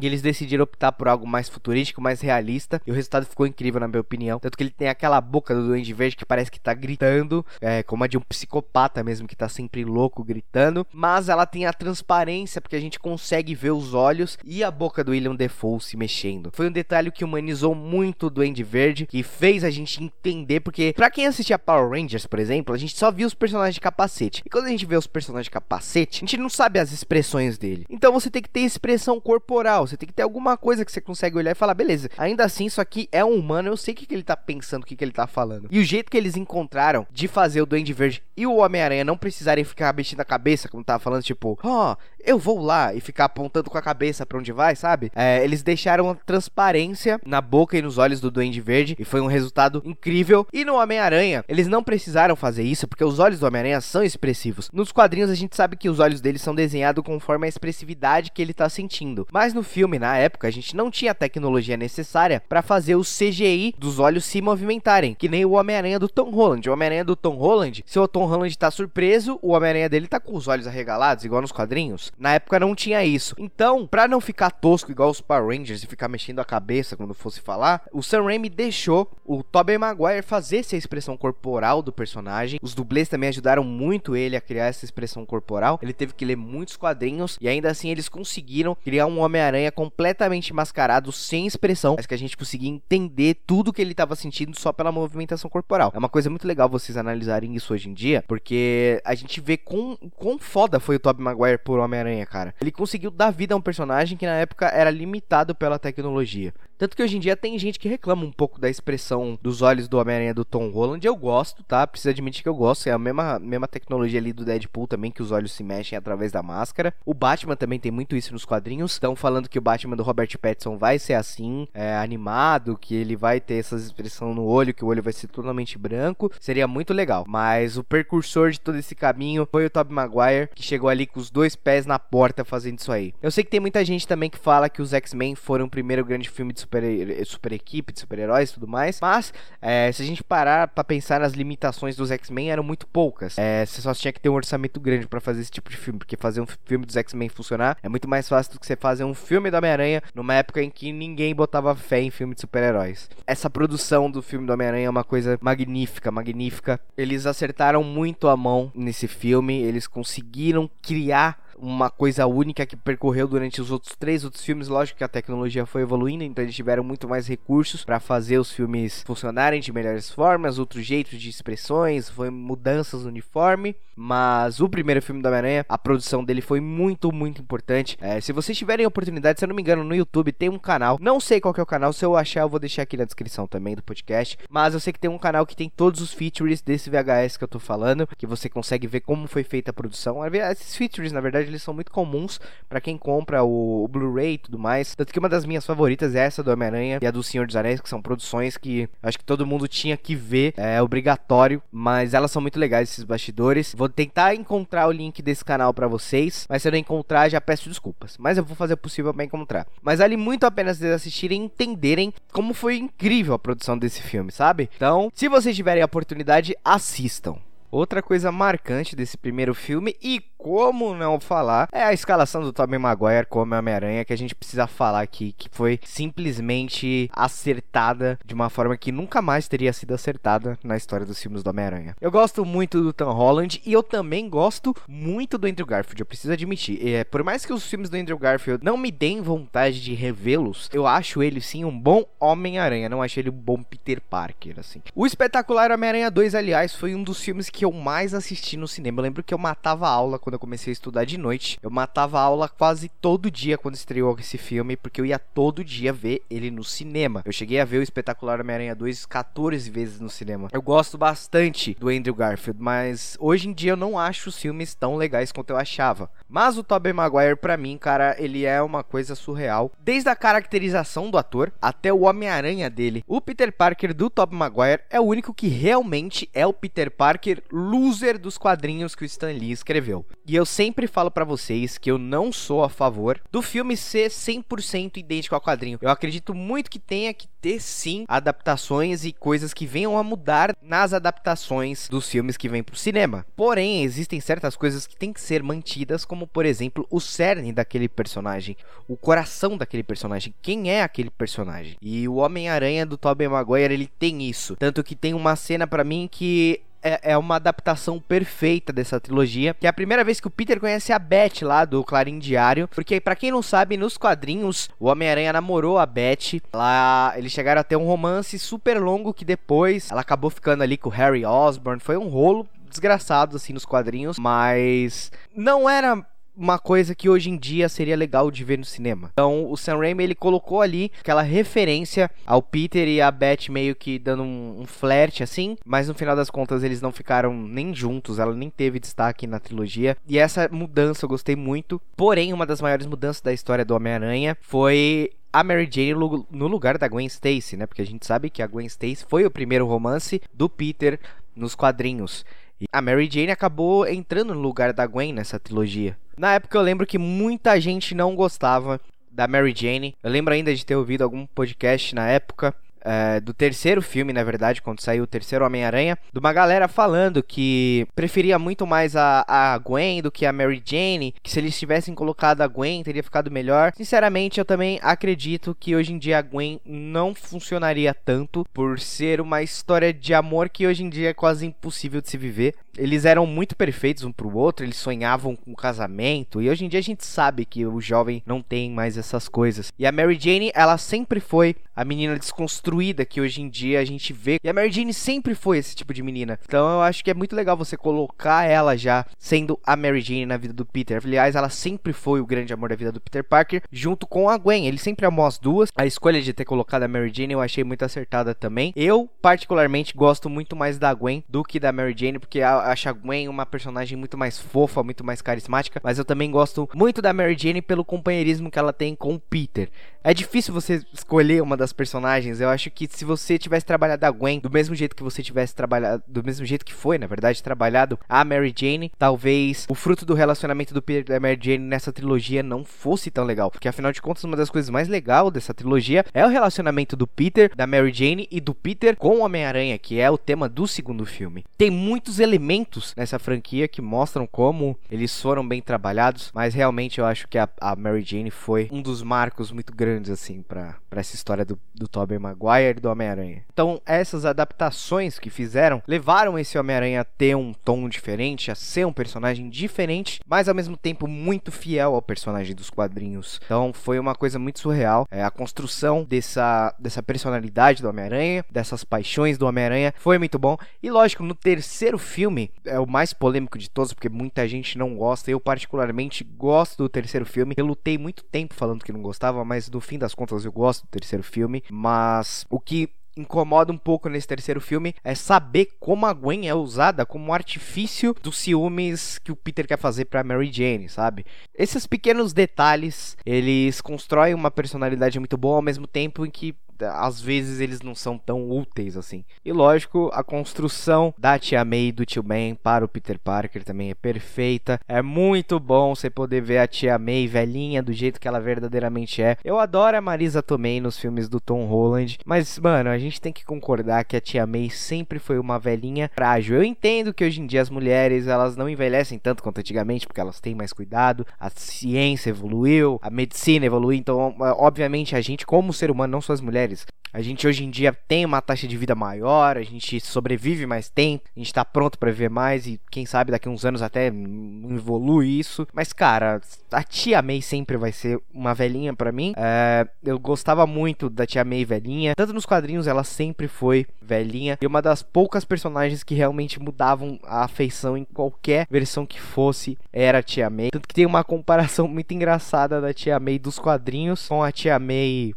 [0.00, 2.80] E eles decidiram optar por algo mais futurístico, mais realista.
[2.86, 4.38] E o resultado ficou incrível, na minha opinião.
[4.38, 7.82] Tanto que ele tem aquela boca do Duende Verde que parece que tá gritando, é,
[7.82, 10.86] como a de um psicopata mesmo, que tá sempre louco gritando.
[10.92, 15.02] Mas ela tem a transparência, porque a gente consegue ver os olhos e a boca
[15.02, 16.50] do William Defoe se mexendo.
[16.52, 20.92] Foi um detalhe que humanizou muito o Duende Verde, que fez a gente entender, porque
[20.94, 24.42] para quem assistia Power Rangers, por exemplo, a gente só viu os personagens de capacete.
[24.44, 27.58] E quando a gente vê os personagens de capacete, a gente não sabe as expressões
[27.58, 27.86] dele.
[27.88, 31.00] Então você tem que ter expressão corporal, você tem que ter alguma coisa que você
[31.00, 33.96] consegue olhar e falar, beleza, ainda assim isso aqui é um humano, eu sei o
[33.96, 35.68] que, que ele tá pensando, o que, que ele tá falando.
[35.70, 39.16] E o jeito que eles encontraram de fazer o Duende Verde e o Homem-Aranha não
[39.16, 43.00] precisarem ficar mexendo a cabeça, como tava falando, tipo, ó, oh, eu vou lá e
[43.00, 45.10] ficar apontando com a cabeça para onde vai, sabe?
[45.14, 49.26] É, eles deixaram transparência na boca e nos olhos do Duende Verde e foi um
[49.26, 50.46] resultado incrível.
[50.52, 54.70] E no Homem-Aranha, eles não precisaram fazer isso porque os olhos do Homem-Aranha são expressivos.
[54.72, 58.42] Nos quadrinhos a gente sabe que os olhos dele são desenhados conforme a expressividade que
[58.42, 59.26] ele tá sentindo.
[59.32, 63.02] Mas no filme, na época, a gente não tinha a tecnologia necessária para fazer o
[63.02, 66.68] CGI dos olhos se movimentarem, que nem o Homem-Aranha do Tom Holland.
[66.68, 70.18] O Homem-Aranha do Tom Holland, se o Tom Holland tá surpreso, o Homem-Aranha dele tá
[70.18, 72.12] com os olhos arregalados, igual nos quadrinhos.
[72.18, 73.34] Na época não tinha isso.
[73.38, 73.59] Então,
[73.90, 77.40] para não ficar tosco igual os Power Rangers e ficar mexendo a cabeça quando fosse
[77.40, 82.58] falar, o Sam Raimi deixou o Tobey Maguire fazer essa expressão corporal do personagem.
[82.62, 85.78] Os dublês também ajudaram muito ele a criar essa expressão corporal.
[85.82, 90.52] Ele teve que ler muitos quadrinhos e ainda assim eles conseguiram criar um Homem-Aranha completamente
[90.52, 94.72] mascarado, sem expressão, mas que a gente conseguia entender tudo que ele estava sentindo só
[94.72, 95.92] pela movimentação corporal.
[95.94, 99.56] É uma coisa muito legal vocês analisarem isso hoje em dia, porque a gente vê
[99.56, 102.54] quão, quão foda foi o Tobey Maguire por Homem-Aranha, cara.
[102.60, 106.52] Ele conseguiu dar vida a um personagem que na época era limitado pela tecnologia.
[106.80, 109.86] Tanto que hoje em dia tem gente que reclama um pouco da expressão dos olhos
[109.86, 111.06] do Homem-Aranha do Tom Holland.
[111.06, 111.86] Eu gosto, tá?
[111.86, 112.86] Preciso admitir que eu gosto.
[112.86, 116.32] É a mesma, mesma tecnologia ali do Deadpool também, que os olhos se mexem através
[116.32, 116.94] da máscara.
[117.04, 118.92] O Batman também tem muito isso nos quadrinhos.
[118.92, 123.14] Estão falando que o Batman do Robert Pattinson vai ser assim, é, animado, que ele
[123.14, 126.32] vai ter essa expressão no olho, que o olho vai ser totalmente branco.
[126.40, 127.26] Seria muito legal.
[127.28, 131.20] Mas o precursor de todo esse caminho foi o Tobey Maguire, que chegou ali com
[131.20, 133.12] os dois pés na porta fazendo isso aí.
[133.20, 136.02] Eu sei que tem muita gente também que fala que os X-Men foram o primeiro
[136.06, 139.00] grande filme de super, super equipe, de super-heróis e tudo mais.
[139.00, 143.36] Mas, é, se a gente parar pra pensar nas limitações dos X-Men, eram muito poucas.
[143.36, 145.98] É, você só tinha que ter um orçamento grande para fazer esse tipo de filme.
[145.98, 149.04] Porque fazer um filme dos X-Men funcionar é muito mais fácil do que você fazer
[149.04, 153.10] um filme do Homem-Aranha numa época em que ninguém botava fé em filme de super-heróis.
[153.26, 156.80] Essa produção do filme do Homem-Aranha é uma coisa magnífica, magnífica.
[156.96, 159.60] Eles acertaram muito a mão nesse filme.
[159.62, 164.68] Eles conseguiram criar uma coisa única que percorreu durante os outros três outros filmes.
[164.68, 168.50] Lógico que a tecnologia foi evoluindo, então eles tiveram muito mais recursos para fazer os
[168.50, 173.76] filmes funcionarem de melhores formas, outros jeitos de expressões, foi mudanças no uniforme.
[174.02, 177.98] Mas o primeiro filme do Homem-Aranha, a produção dele foi muito, muito importante.
[178.00, 180.96] É, se vocês tiverem oportunidade, se eu não me engano, no YouTube tem um canal.
[180.98, 183.46] Não sei qual é o canal, se eu achar, eu vou deixar aqui na descrição
[183.46, 184.38] também do podcast.
[184.48, 187.44] Mas eu sei que tem um canal que tem todos os features desse VHS que
[187.44, 190.24] eu tô falando, que você consegue ver como foi feita a produção.
[190.24, 194.38] Esses features, na verdade, eles são muito comuns para quem compra o, o Blu-ray e
[194.38, 194.94] tudo mais.
[194.94, 197.56] Tanto que uma das minhas favoritas é essa do Homem-Aranha e a do Senhor dos
[197.56, 202.14] Anéis, que são produções que acho que todo mundo tinha que ver, é obrigatório, mas
[202.14, 203.74] elas são muito legais esses bastidores.
[203.76, 207.40] Vou tentar encontrar o link desse canal para vocês, mas se eu não encontrar, já
[207.40, 208.16] peço desculpas.
[208.18, 209.66] Mas eu vou fazer o possível para encontrar.
[209.82, 214.02] Mas vale muito a pena vocês assistirem e entenderem como foi incrível a produção desse
[214.02, 214.70] filme, sabe?
[214.76, 217.36] Então, se vocês tiverem a oportunidade, assistam.
[217.70, 222.78] Outra coisa marcante desse primeiro filme, e como não falar, é a escalação do Tobey
[222.78, 228.48] Maguire como Homem-Aranha, que a gente precisa falar aqui, que foi simplesmente acertada de uma
[228.48, 231.94] forma que nunca mais teria sido acertada na história dos filmes do Homem-Aranha.
[232.00, 236.06] Eu gosto muito do Tom Holland e eu também gosto muito do Andrew Garfield, eu
[236.06, 236.88] preciso admitir.
[236.88, 240.70] É, por mais que os filmes do Andrew Garfield não me deem vontade de revê-los,
[240.72, 244.80] eu acho ele sim um bom Homem-Aranha, não acho ele um bom Peter Parker, assim.
[244.94, 249.00] O espetacular Homem-Aranha 2, aliás, foi um dos filmes que eu mais assisti no cinema.
[249.00, 251.58] Eu lembro que eu matava aula quando eu comecei a estudar de noite.
[251.62, 255.92] Eu matava aula quase todo dia quando estreou esse filme, porque eu ia todo dia
[255.92, 257.22] ver ele no cinema.
[257.24, 260.48] Eu cheguei a ver o espetacular Homem-Aranha 2 14 vezes no cinema.
[260.52, 264.74] Eu gosto bastante do Andrew Garfield, mas hoje em dia eu não acho os filmes
[264.74, 266.10] tão legais quanto eu achava.
[266.28, 269.72] Mas o Tobey Maguire, para mim, cara, ele é uma coisa surreal.
[269.80, 273.04] Desde a caracterização do ator até o Homem-Aranha dele.
[273.06, 277.42] O Peter Parker do Tobey Maguire é o único que realmente é o Peter Parker
[277.50, 280.04] loser dos quadrinhos que o Stan Lee escreveu.
[280.30, 284.10] E eu sempre falo para vocês que eu não sou a favor do filme ser
[284.10, 285.76] 100% idêntico ao quadrinho.
[285.82, 290.56] Eu acredito muito que tenha que ter sim adaptações e coisas que venham a mudar
[290.62, 293.26] nas adaptações dos filmes que vêm pro cinema.
[293.34, 297.88] Porém, existem certas coisas que têm que ser mantidas, como por exemplo, o cerne daquele
[297.88, 301.76] personagem, o coração daquele personagem, quem é aquele personagem.
[301.82, 305.82] E o Homem-Aranha do Tobey Maguire, ele tem isso, tanto que tem uma cena para
[305.82, 310.26] mim que é, é, uma adaptação perfeita dessa trilogia, que é a primeira vez que
[310.26, 313.96] o Peter conhece a Beth lá do Clarim Diário, porque para quem não sabe, nos
[313.96, 319.14] quadrinhos o Homem-Aranha namorou a Beth, lá eles chegaram a ter um romance super longo
[319.14, 323.52] que depois ela acabou ficando ali com o Harry Osborn, foi um rolo desgraçado assim
[323.52, 326.04] nos quadrinhos, mas não era
[326.36, 329.10] uma coisa que hoje em dia seria legal de ver no cinema.
[329.12, 333.74] Então, o Sam Raimi ele colocou ali aquela referência ao Peter e a Beth meio
[333.74, 337.74] que dando um, um flerte assim, mas no final das contas eles não ficaram nem
[337.74, 339.96] juntos, ela nem teve destaque na trilogia.
[340.08, 341.80] E essa mudança eu gostei muito.
[341.96, 345.94] Porém, uma das maiores mudanças da história do Homem-Aranha foi a Mary Jane
[346.30, 347.66] no lugar da Gwen Stacy, né?
[347.66, 350.98] Porque a gente sabe que a Gwen Stacy foi o primeiro romance do Peter
[351.36, 352.24] nos quadrinhos.
[352.72, 355.96] A Mary Jane acabou entrando no lugar da Gwen nessa trilogia.
[356.16, 359.96] Na época eu lembro que muita gente não gostava da Mary Jane.
[360.02, 364.24] Eu lembro ainda de ter ouvido algum podcast na época é, do terceiro filme, na
[364.24, 369.24] verdade, quando saiu o terceiro Homem-Aranha, de uma galera falando que preferia muito mais a,
[369.26, 373.02] a Gwen do que a Mary Jane, que se eles tivessem colocado a Gwen teria
[373.02, 373.72] ficado melhor.
[373.76, 379.20] Sinceramente, eu também acredito que hoje em dia a Gwen não funcionaria tanto por ser
[379.20, 382.54] uma história de amor que hoje em dia é quase impossível de se viver.
[382.78, 386.78] Eles eram muito perfeitos um pro outro, eles sonhavam com casamento, e hoje em dia
[386.78, 389.72] a gente sabe que o jovem não tem mais essas coisas.
[389.78, 392.69] E a Mary Jane, ela sempre foi a menina desconstruída
[393.08, 394.38] que hoje em dia a gente vê.
[394.42, 396.38] E a Mary Jane sempre foi esse tipo de menina.
[396.44, 400.26] Então eu acho que é muito legal você colocar ela já sendo a Mary Jane
[400.26, 401.00] na vida do Peter.
[401.04, 404.36] Aliás, ela sempre foi o grande amor da vida do Peter Parker, junto com a
[404.36, 404.66] Gwen.
[404.66, 405.70] Ele sempre amou as duas.
[405.76, 408.72] A escolha de ter colocado a Mary Jane eu achei muito acertada também.
[408.76, 412.92] Eu, particularmente, gosto muito mais da Gwen do que da Mary Jane, porque acho a
[412.92, 415.80] Gwen uma personagem muito mais fofa, muito mais carismática.
[415.82, 419.20] Mas eu também gosto muito da Mary Jane pelo companheirismo que ela tem com o
[419.20, 419.70] Peter.
[420.02, 422.40] É difícil você escolher uma das personagens.
[422.40, 425.54] Eu acho que se você tivesse trabalhado a Gwen do mesmo jeito que você tivesse
[425.54, 430.06] trabalhado, do mesmo jeito que foi, na verdade, trabalhado a Mary Jane, talvez o fruto
[430.06, 433.50] do relacionamento do Peter e da Mary Jane nessa trilogia não fosse tão legal.
[433.50, 437.06] Porque afinal de contas, uma das coisas mais legais dessa trilogia é o relacionamento do
[437.06, 440.66] Peter, da Mary Jane e do Peter com o Homem-Aranha, que é o tema do
[440.66, 441.44] segundo filme.
[441.58, 447.04] Tem muitos elementos nessa franquia que mostram como eles foram bem trabalhados, mas realmente eu
[447.04, 450.76] acho que a, a Mary Jane foi um dos marcos muito grandes grandes, assim, para
[450.92, 453.42] essa história do, do Tobey Maguire e do Homem-Aranha.
[453.52, 458.86] Então, essas adaptações que fizeram levaram esse Homem-Aranha a ter um tom diferente, a ser
[458.86, 463.40] um personagem diferente, mas ao mesmo tempo muito fiel ao personagem dos quadrinhos.
[463.44, 465.06] Então, foi uma coisa muito surreal.
[465.10, 470.56] É, a construção dessa, dessa personalidade do Homem-Aranha, dessas paixões do Homem-Aranha, foi muito bom.
[470.80, 474.94] E lógico, no terceiro filme, é o mais polêmico de todos, porque muita gente não
[474.94, 475.30] gosta.
[475.30, 477.54] Eu, particularmente, gosto do terceiro filme.
[477.56, 480.82] Eu lutei muito tempo falando que não gostava, mas no fim das contas eu gosto
[480.82, 486.06] do terceiro filme, mas o que incomoda um pouco nesse terceiro filme é saber como
[486.06, 490.52] a Gwen é usada como artifício dos ciúmes que o Peter quer fazer pra Mary
[490.52, 491.24] Jane, sabe?
[491.54, 497.20] Esses pequenos detalhes, eles constroem uma personalidade muito boa ao mesmo tempo em que às
[497.20, 499.24] vezes eles não são tão úteis assim.
[499.44, 503.64] E lógico, a construção da tia May e do tio Ben para o Peter Parker
[503.64, 504.80] também é perfeita.
[504.88, 509.22] É muito bom você poder ver a tia May velhinha do jeito que ela verdadeiramente
[509.22, 509.36] é.
[509.44, 513.32] Eu adoro a Marisa Tomei nos filmes do Tom Holland, mas mano, a gente tem
[513.32, 516.56] que concordar que a tia May sempre foi uma velhinha frágil.
[516.56, 520.20] Eu entendo que hoje em dia as mulheres, elas não envelhecem tanto quanto antigamente, porque
[520.20, 525.72] elas têm mais cuidado, a ciência evoluiu, a medicina evoluiu, então obviamente a gente como
[525.72, 526.86] ser humano, não só as mulheres mulheres.
[527.12, 530.88] A gente hoje em dia tem uma taxa de vida maior, a gente sobrevive mais
[530.88, 533.82] tempo, a gente tá pronto para viver mais e quem sabe daqui a uns anos
[533.82, 535.66] até evolui isso.
[535.74, 536.40] Mas cara,
[536.70, 539.32] a tia May sempre vai ser uma velhinha para mim.
[539.36, 544.56] É, eu gostava muito da tia May velhinha, tanto nos quadrinhos ela sempre foi velhinha
[544.60, 549.76] e uma das poucas personagens que realmente mudavam a afeição em qualquer versão que fosse
[549.92, 550.70] era a tia May.
[550.70, 554.78] Tanto que tem uma comparação muito engraçada da tia May dos quadrinhos com a tia
[554.78, 555.32] May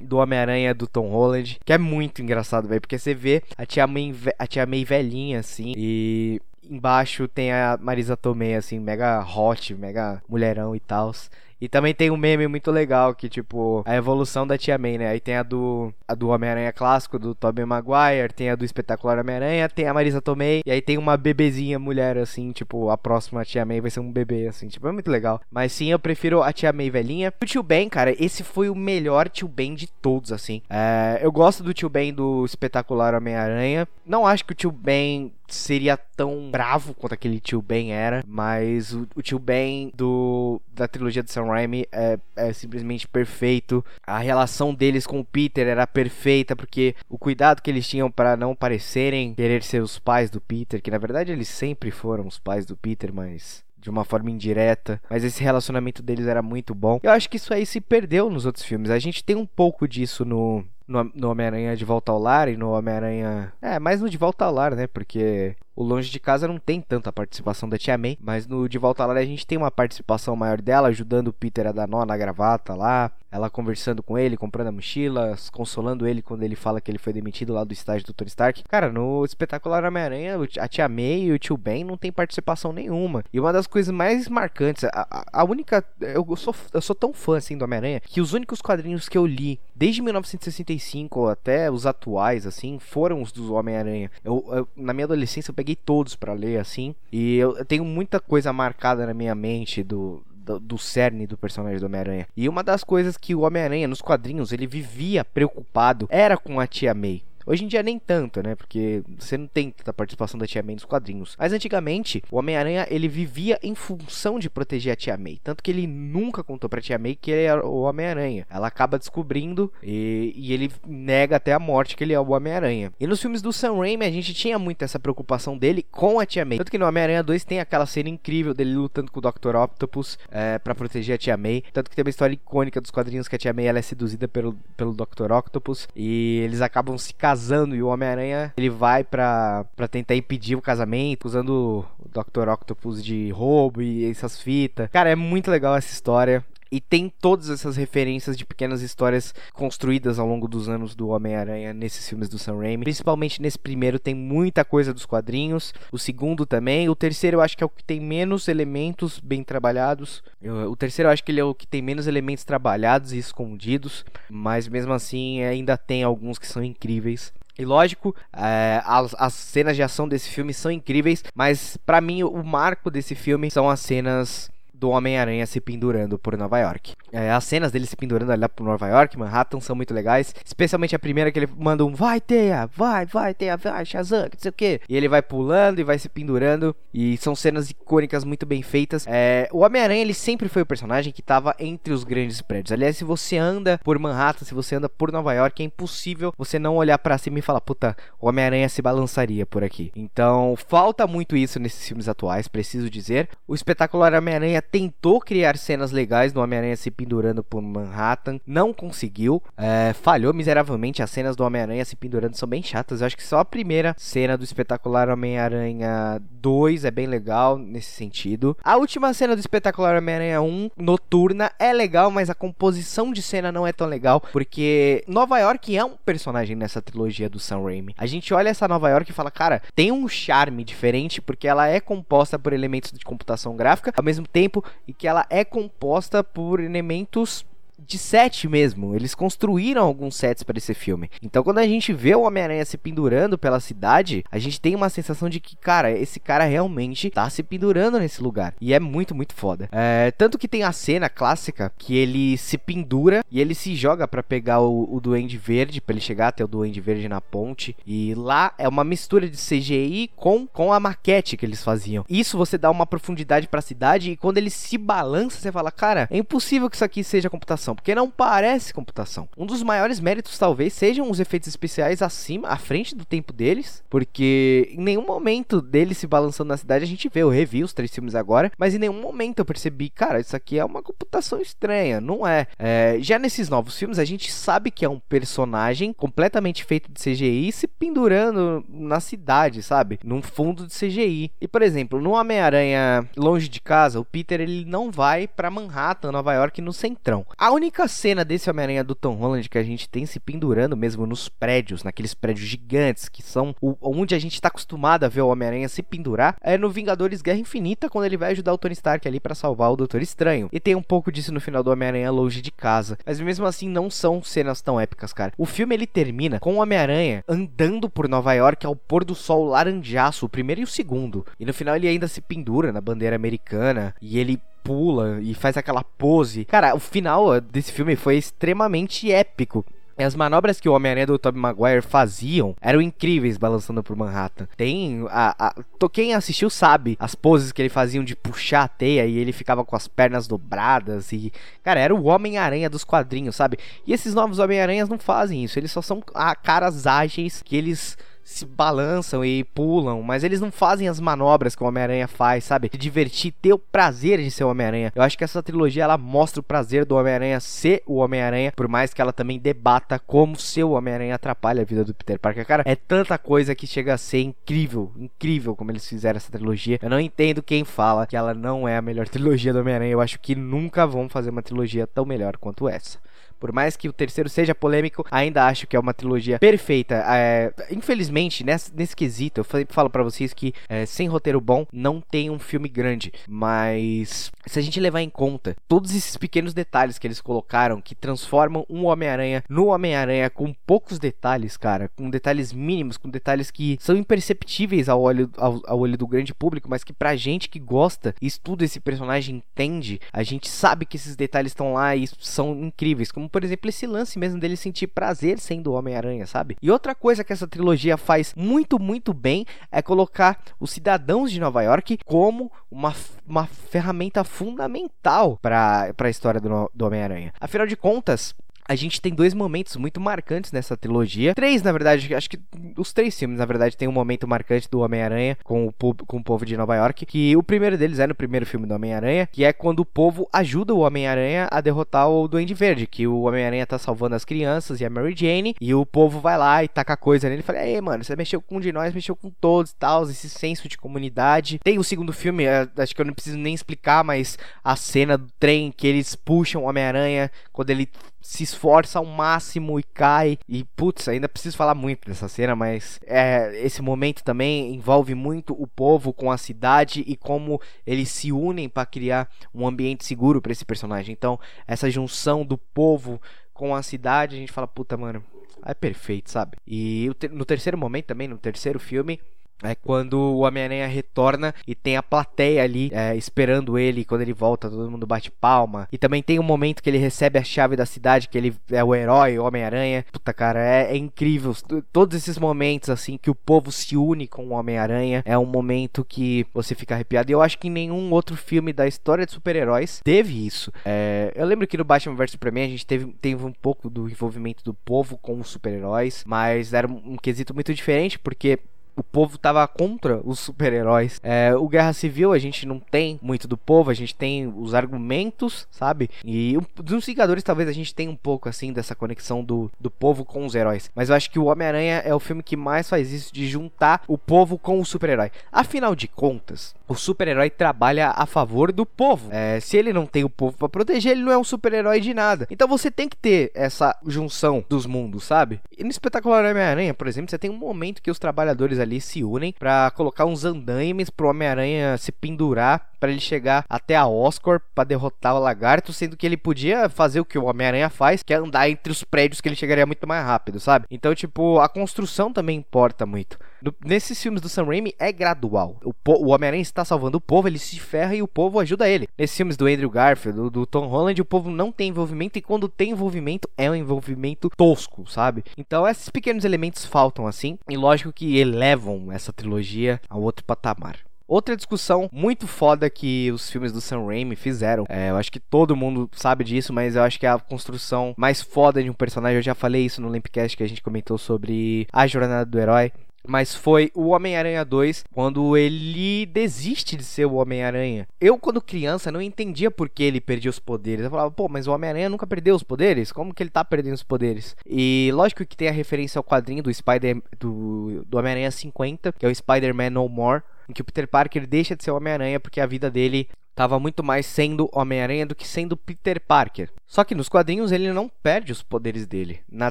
[0.00, 3.86] do Homem-Aranha do Tom Holland, que é muito engraçado, velho, porque você vê a tia
[3.86, 9.74] May, a tia May velhinha assim e embaixo tem a Marisa Tomei assim, mega hot,
[9.74, 11.12] mega mulherão e tal.
[11.60, 15.08] E também tem um meme muito legal que, tipo, a evolução da Tia May, né?
[15.08, 19.18] Aí tem a do, a do Homem-Aranha clássico, do Tobey Maguire, tem a do espetacular
[19.18, 23.44] Homem-Aranha, tem a Marisa Tomei, e aí tem uma bebezinha mulher, assim, tipo, a próxima
[23.44, 25.40] Tia May vai ser um bebê, assim, tipo, é muito legal.
[25.50, 27.32] Mas sim, eu prefiro a Tia May velhinha.
[27.40, 30.62] O Tio Ben, cara, esse foi o melhor Tio Ben de todos, assim.
[30.68, 33.88] É, eu gosto do Tio Ben do espetacular Homem-Aranha.
[34.04, 38.92] Não acho que o Tio Ben seria tão bravo quanto aquele tio Ben era, mas
[38.92, 43.84] o, o tio Ben do da trilogia de Sam Raimi é, é simplesmente perfeito.
[44.06, 48.36] A relação deles com o Peter era perfeita porque o cuidado que eles tinham para
[48.36, 52.38] não parecerem querer ser os pais do Peter, que na verdade eles sempre foram os
[52.38, 56.98] pais do Peter, mas de uma forma indireta, mas esse relacionamento deles era muito bom.
[57.04, 58.90] Eu acho que isso aí se perdeu nos outros filmes.
[58.90, 62.56] A gente tem um pouco disso no no, no Homem-Aranha de Volta ao Lar e
[62.56, 63.52] no Homem-Aranha.
[63.60, 64.86] É, mais no de Volta ao Lar, né?
[64.86, 68.78] Porque o Longe de Casa não tem tanta participação da Tia May, mas no De
[68.78, 71.86] Volta ao Lar a gente tem uma participação maior dela, ajudando o Peter a dar
[71.86, 76.56] nó na gravata lá, ela conversando com ele, comprando a mochila, consolando ele quando ele
[76.56, 78.64] fala que ele foi demitido lá do estágio do Tony Stark.
[78.64, 83.24] Cara, no espetacular Homem-Aranha, a Tia May e o Tio Ben não tem participação nenhuma.
[83.32, 85.84] E uma das coisas mais marcantes, a, a, a única.
[86.00, 89.26] Eu sou, eu sou tão fã assim do Homem-Aranha que os únicos quadrinhos que eu
[89.26, 94.10] li desde 1965 até os atuais, assim, foram os do Homem-Aranha.
[94.24, 96.94] Eu, eu, na minha adolescência eu peguei peguei todos para ler assim.
[97.10, 101.36] E eu, eu tenho muita coisa marcada na minha mente do, do, do cerne do
[101.36, 102.28] personagem do Homem-Aranha.
[102.36, 106.66] E uma das coisas que o Homem-Aranha nos quadrinhos ele vivia preocupado era com a
[106.66, 107.22] tia May.
[107.46, 108.56] Hoje em dia nem tanto, né?
[108.56, 111.36] Porque você não tem tanta participação da Tia May nos quadrinhos.
[111.38, 115.38] Mas antigamente, o Homem-Aranha ele vivia em função de proteger a Tia May.
[115.44, 118.44] Tanto que ele nunca contou pra Tia May que ele era o Homem-Aranha.
[118.50, 122.92] Ela acaba descobrindo e, e, ele nega até a morte que ele é o Homem-Aranha.
[122.98, 126.26] E nos filmes do Sam Raimi, a gente tinha muito essa preocupação dele com a
[126.26, 126.58] Tia May.
[126.58, 129.54] Tanto que no Homem-Aranha 2 tem aquela cena incrível dele lutando com o Dr.
[129.54, 131.62] Octopus é, para proteger a Tia May.
[131.72, 134.26] Tanto que tem uma história icônica dos quadrinhos que a Tia May ela é seduzida
[134.26, 135.30] pelo, pelo Dr.
[135.30, 135.86] Octopus.
[135.94, 140.62] E eles acabam se casando casando e o Homem-Aranha ele vai pra tentar impedir o
[140.62, 142.48] casamento usando o Dr.
[142.48, 144.88] Octopus de roubo e essas fitas.
[144.90, 146.42] Cara, é muito legal essa história.
[146.70, 151.72] E tem todas essas referências de pequenas histórias construídas ao longo dos anos do Homem-Aranha
[151.72, 152.84] nesses filmes do Sam Raimi.
[152.84, 155.72] Principalmente nesse primeiro tem muita coisa dos quadrinhos.
[155.92, 156.88] O segundo também.
[156.88, 160.22] O terceiro eu acho que é o que tem menos elementos bem trabalhados.
[160.42, 164.04] o terceiro eu acho que ele é o que tem menos elementos trabalhados e escondidos.
[164.28, 167.32] Mas mesmo assim ainda tem alguns que são incríveis.
[167.58, 172.22] E lógico, é, as, as, cenas de ação desse filme são incríveis, mas para mim
[172.22, 176.94] o marco desse filme são as cenas do Homem-Aranha se pendurando por Nova York.
[177.12, 180.34] É, as cenas dele se pendurando ali por Nova York, Manhattan, são muito legais.
[180.44, 184.38] Especialmente a primeira que ele manda um vai, Teia, vai, vai, Teia, vai, Shazam, não
[184.38, 184.80] sei o que.
[184.88, 186.74] E ele vai pulando e vai se pendurando.
[186.92, 189.04] E são cenas icônicas muito bem feitas.
[189.08, 192.72] É, o Homem-Aranha, ele sempre foi o personagem que estava entre os grandes prédios.
[192.72, 196.58] Aliás, se você anda por Manhattan, se você anda por Nova York, é impossível você
[196.58, 199.90] não olhar para cima e falar, puta, o Homem-Aranha se balançaria por aqui.
[199.94, 203.28] Então, falta muito isso nesses filmes atuais, preciso dizer.
[203.46, 209.42] O espetacular Homem-Aranha tentou criar cenas legais do Homem-Aranha se pendurando por Manhattan, não conseguiu,
[209.56, 211.02] é, falhou miseravelmente.
[211.02, 213.00] As cenas do Homem-Aranha se pendurando são bem chatas.
[213.00, 217.90] Eu acho que só a primeira cena do espetacular Homem-Aranha 2 é bem legal nesse
[217.90, 218.56] sentido.
[218.62, 223.50] A última cena do espetacular Homem-Aranha 1, noturna, é legal, mas a composição de cena
[223.50, 227.94] não é tão legal, porque Nova York é um personagem nessa trilogia do Sam Raimi.
[227.96, 231.68] A gente olha essa Nova York e fala, cara, tem um charme diferente porque ela
[231.68, 234.55] é composta por elementos de computação gráfica, ao mesmo tempo
[234.86, 237.44] e que ela é composta por elementos
[237.78, 238.94] de set mesmo.
[238.94, 241.10] Eles construíram alguns sets para esse filme.
[241.22, 244.88] Então, quando a gente vê o Homem-Aranha se pendurando pela cidade, a gente tem uma
[244.88, 248.54] sensação de que, cara, esse cara realmente tá se pendurando nesse lugar.
[248.60, 249.68] E é muito, muito foda.
[249.72, 254.08] É, tanto que tem a cena clássica que ele se pendura e ele se joga
[254.08, 257.76] para pegar o, o Duende Verde, para ele chegar até o Duende Verde na ponte.
[257.86, 262.04] E lá é uma mistura de CGI com, com a maquete que eles faziam.
[262.08, 265.70] Isso você dá uma profundidade para a cidade e quando ele se balança, você fala,
[265.70, 269.28] cara, é impossível que isso aqui seja computação porque não parece computação.
[269.36, 273.82] Um dos maiores méritos talvez sejam os efeitos especiais acima, à frente do tempo deles,
[273.88, 277.72] porque em nenhum momento dele se balançando na cidade a gente vê, eu revi os
[277.72, 281.40] três filmes agora, mas em nenhum momento eu percebi, cara, isso aqui é uma computação
[281.40, 282.46] estranha, não é.
[282.58, 287.00] é já nesses novos filmes a gente sabe que é um personagem completamente feito de
[287.00, 289.98] CGI se pendurando na cidade, sabe?
[290.04, 291.30] Num fundo de CGI.
[291.40, 296.12] E por exemplo, no Homem-Aranha Longe de Casa, o Peter ele não vai para Manhattan,
[296.12, 297.26] Nova York, no centrão.
[297.36, 301.06] A única cena desse Homem-Aranha do Tom Holland que a gente tem se pendurando mesmo
[301.06, 305.22] nos prédios, naqueles prédios gigantes que são o, onde a gente está acostumado a ver
[305.22, 308.74] o Homem-Aranha se pendurar, é no Vingadores Guerra Infinita, quando ele vai ajudar o Tony
[308.74, 310.48] Stark ali para salvar o Doutor Estranho.
[310.52, 312.98] E tem um pouco disso no final do Homem-Aranha Longe de Casa.
[313.06, 315.32] Mas mesmo assim, não são cenas tão épicas, cara.
[315.38, 319.46] O filme ele termina com o Homem-Aranha andando por Nova York ao pôr do sol
[319.46, 321.24] laranjaço, o primeiro e o segundo.
[321.40, 325.56] E no final ele ainda se pendura na bandeira americana e ele pula e faz
[325.56, 326.44] aquela pose.
[326.44, 329.64] Cara, o final desse filme foi extremamente épico.
[329.98, 334.46] As manobras que o Homem-Aranha do Tobey Maguire faziam eram incríveis balançando por Manhattan.
[334.54, 335.06] Tem.
[335.08, 339.16] A, a, quem assistiu sabe as poses que ele fazia de puxar a teia e
[339.16, 341.12] ele ficava com as pernas dobradas.
[341.12, 341.32] E.
[341.62, 343.58] Cara, era o Homem-Aranha dos quadrinhos, sabe?
[343.86, 345.58] E esses novos Homem-Aranhas não fazem isso.
[345.58, 347.96] Eles só são a, caras ágeis que eles
[348.26, 352.68] se balançam e pulam, mas eles não fazem as manobras que o Homem-Aranha faz, sabe?
[352.68, 354.92] De divertir, ter o prazer de ser o Homem-Aranha.
[354.96, 358.66] Eu acho que essa trilogia ela mostra o prazer do Homem-Aranha ser o Homem-Aranha, por
[358.66, 362.44] mais que ela também debata como ser o Homem-Aranha atrapalha a vida do Peter Parker.
[362.44, 366.80] Cara, é tanta coisa que chega a ser incrível, incrível como eles fizeram essa trilogia.
[366.82, 369.92] Eu não entendo quem fala que ela não é a melhor trilogia do Homem-Aranha.
[369.92, 372.98] Eu acho que nunca vão fazer uma trilogia tão melhor quanto essa.
[373.38, 377.02] Por mais que o terceiro seja polêmico, ainda acho que é uma trilogia perfeita.
[377.08, 382.00] É, infelizmente, nesse, nesse quesito, eu falo para vocês que é, sem roteiro bom não
[382.00, 383.12] tem um filme grande.
[383.28, 387.94] Mas se a gente levar em conta todos esses pequenos detalhes que eles colocaram que
[387.94, 393.76] transformam um Homem-Aranha no Homem-Aranha com poucos detalhes, cara, com detalhes mínimos, com detalhes que
[393.80, 397.58] são imperceptíveis ao olho, ao, ao olho do grande público, mas que pra gente que
[397.58, 402.52] gosta estuda esse personagem entende, a gente sabe que esses detalhes estão lá e são
[402.60, 403.10] incríveis.
[403.10, 406.56] Como, por exemplo, esse lance mesmo dele sentir prazer sendo Homem-Aranha, sabe?
[406.62, 411.38] E outra coisa que essa trilogia faz muito, muito bem é colocar os cidadãos de
[411.38, 412.94] Nova York como uma,
[413.26, 417.34] uma ferramenta fundamental para a história do, do Homem-Aranha.
[417.38, 418.34] Afinal de contas,
[418.68, 421.34] a gente tem dois momentos muito marcantes nessa trilogia.
[421.34, 422.38] Três, na verdade, acho que
[422.76, 426.24] os três filmes, na verdade, tem um momento marcante do Homem-Aranha com, o com o
[426.24, 427.06] povo de Nova York.
[427.06, 430.28] Que o primeiro deles é no primeiro filme do Homem-Aranha, que é quando o povo
[430.32, 432.86] ajuda o Homem-Aranha a derrotar o Duende Verde.
[432.86, 435.54] Que o Homem-Aranha tá salvando as crianças e a Mary Jane.
[435.60, 438.40] E o povo vai lá e taca coisa nele e fala: Ei, mano, você mexeu
[438.40, 440.04] com um de nós, mexeu com todos e tal.
[440.04, 441.60] Esse senso de comunidade.
[441.62, 445.16] Tem o segundo filme, é, acho que eu não preciso nem explicar, mas a cena
[445.16, 447.88] do trem que eles puxam o Homem-Aranha quando ele
[448.26, 450.38] se esforça ao máximo e cai.
[450.48, 455.54] E putz, ainda preciso falar muito dessa cena, mas é, esse momento também envolve muito
[455.60, 460.40] o povo com a cidade e como eles se unem para criar um ambiente seguro
[460.40, 461.12] para esse personagem.
[461.12, 463.20] Então, essa junção do povo
[463.52, 465.22] com a cidade, a gente fala, puta, mano,
[465.64, 466.56] é perfeito, sabe?
[466.66, 469.20] E no terceiro momento também, no terceiro filme,
[469.62, 474.04] é quando o Homem-Aranha retorna e tem a plateia ali é, esperando ele.
[474.04, 475.88] Quando ele volta, todo mundo bate palma.
[475.90, 478.82] E também tem um momento que ele recebe a chave da cidade, que ele é
[478.82, 480.04] o herói, o Homem-Aranha.
[480.12, 481.54] Puta, cara, é, é, incrível.
[481.92, 486.04] Todos esses momentos, assim, que o povo se une com o Homem-Aranha, é um momento
[486.04, 487.30] que você fica arrepiado.
[487.30, 490.72] E eu acho que nenhum outro filme da história de super-heróis teve isso.
[490.84, 494.08] É, eu lembro que no Batman vs Superman a gente teve, teve um pouco do
[494.08, 498.58] envolvimento do povo com os super-heróis, mas era um quesito muito diferente, porque
[498.96, 501.20] o povo tava contra os super-heróis.
[501.22, 504.74] É, o Guerra Civil a gente não tem muito do povo, a gente tem os
[504.74, 506.10] argumentos, sabe?
[506.24, 510.24] E dos Vingadores talvez a gente tenha um pouco assim dessa conexão do, do povo
[510.24, 510.90] com os heróis.
[510.94, 514.02] Mas eu acho que o Homem-Aranha é o filme que mais faz isso de juntar
[514.08, 515.30] o povo com o super-herói.
[515.52, 519.28] Afinal de contas, o super-herói trabalha a favor do povo.
[519.30, 522.14] É, se ele não tem o povo para proteger, ele não é um super-herói de
[522.14, 522.46] nada.
[522.50, 525.60] Então você tem que ter essa junção dos mundos, sabe?
[525.76, 529.22] E no espetacular Homem-Aranha, por exemplo, você tem um momento que os trabalhadores ali se
[529.22, 534.62] unem para colocar uns andaimes pro Homem-Aranha se pendurar para ele chegar até a Oscorp
[534.74, 538.32] para derrotar o Lagarto, sendo que ele podia fazer o que o Homem-Aranha faz, que
[538.32, 540.86] é andar entre os prédios que ele chegaria muito mais rápido, sabe?
[540.90, 543.38] Então, tipo, a construção também importa muito.
[543.66, 545.80] No, nesses filmes do Sam Raimi é gradual.
[545.84, 549.08] O, o Homem-Aranha está salvando o povo, ele se ferra e o povo ajuda ele.
[549.18, 552.42] Nesses filmes do Andrew Garfield, do, do Tom Holland, o povo não tem envolvimento e
[552.42, 555.42] quando tem envolvimento é um envolvimento tosco, sabe?
[555.58, 561.00] Então esses pequenos elementos faltam assim e lógico que elevam essa trilogia a outro patamar.
[561.28, 564.84] Outra discussão muito foda que os filmes do Sam Raimi fizeram.
[564.88, 568.14] É, eu acho que todo mundo sabe disso, mas eu acho que é a construção
[568.16, 569.38] mais foda de um personagem.
[569.38, 572.92] Eu já falei isso no Limpcast que a gente comentou sobre a jornada do herói
[573.28, 578.06] mas foi o Homem-Aranha 2, quando ele desiste de ser o Homem-Aranha.
[578.20, 581.04] Eu, quando criança, não entendia por que ele perdia os poderes.
[581.04, 583.12] Eu falava, pô, mas o Homem-Aranha nunca perdeu os poderes?
[583.12, 584.56] Como que ele tá perdendo os poderes?
[584.66, 589.26] E lógico que tem a referência ao quadrinho do Spider do, do Homem-Aranha 50, que
[589.26, 592.40] é o Spider-Man No More, em que o Peter Parker deixa de ser o Homem-Aranha
[592.40, 596.70] porque a vida dele estava muito mais sendo Homem-Aranha do que sendo Peter Parker.
[596.86, 599.40] Só que nos quadrinhos ele não perde os poderes dele.
[599.50, 599.70] Na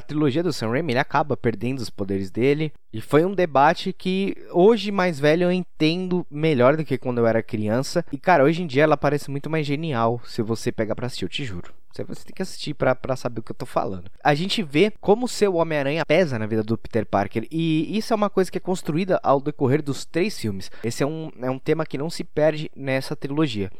[0.00, 2.72] trilogia do Sam Raimi ele acaba perdendo os poderes dele.
[2.92, 7.26] E foi um debate que hoje mais velho eu entendo melhor do que quando eu
[7.28, 8.04] era criança.
[8.10, 11.24] E cara, hoje em dia ela parece muito mais genial se você pegar pra assistir,
[11.24, 11.72] eu te juro.
[12.04, 14.10] Você tem que assistir para saber o que eu tô falando.
[14.22, 17.46] A gente vê como o seu Homem-Aranha pesa na vida do Peter Parker.
[17.50, 20.70] E isso é uma coisa que é construída ao decorrer dos três filmes.
[20.82, 23.70] Esse é um, é um tema que não se perde nessa trilogia.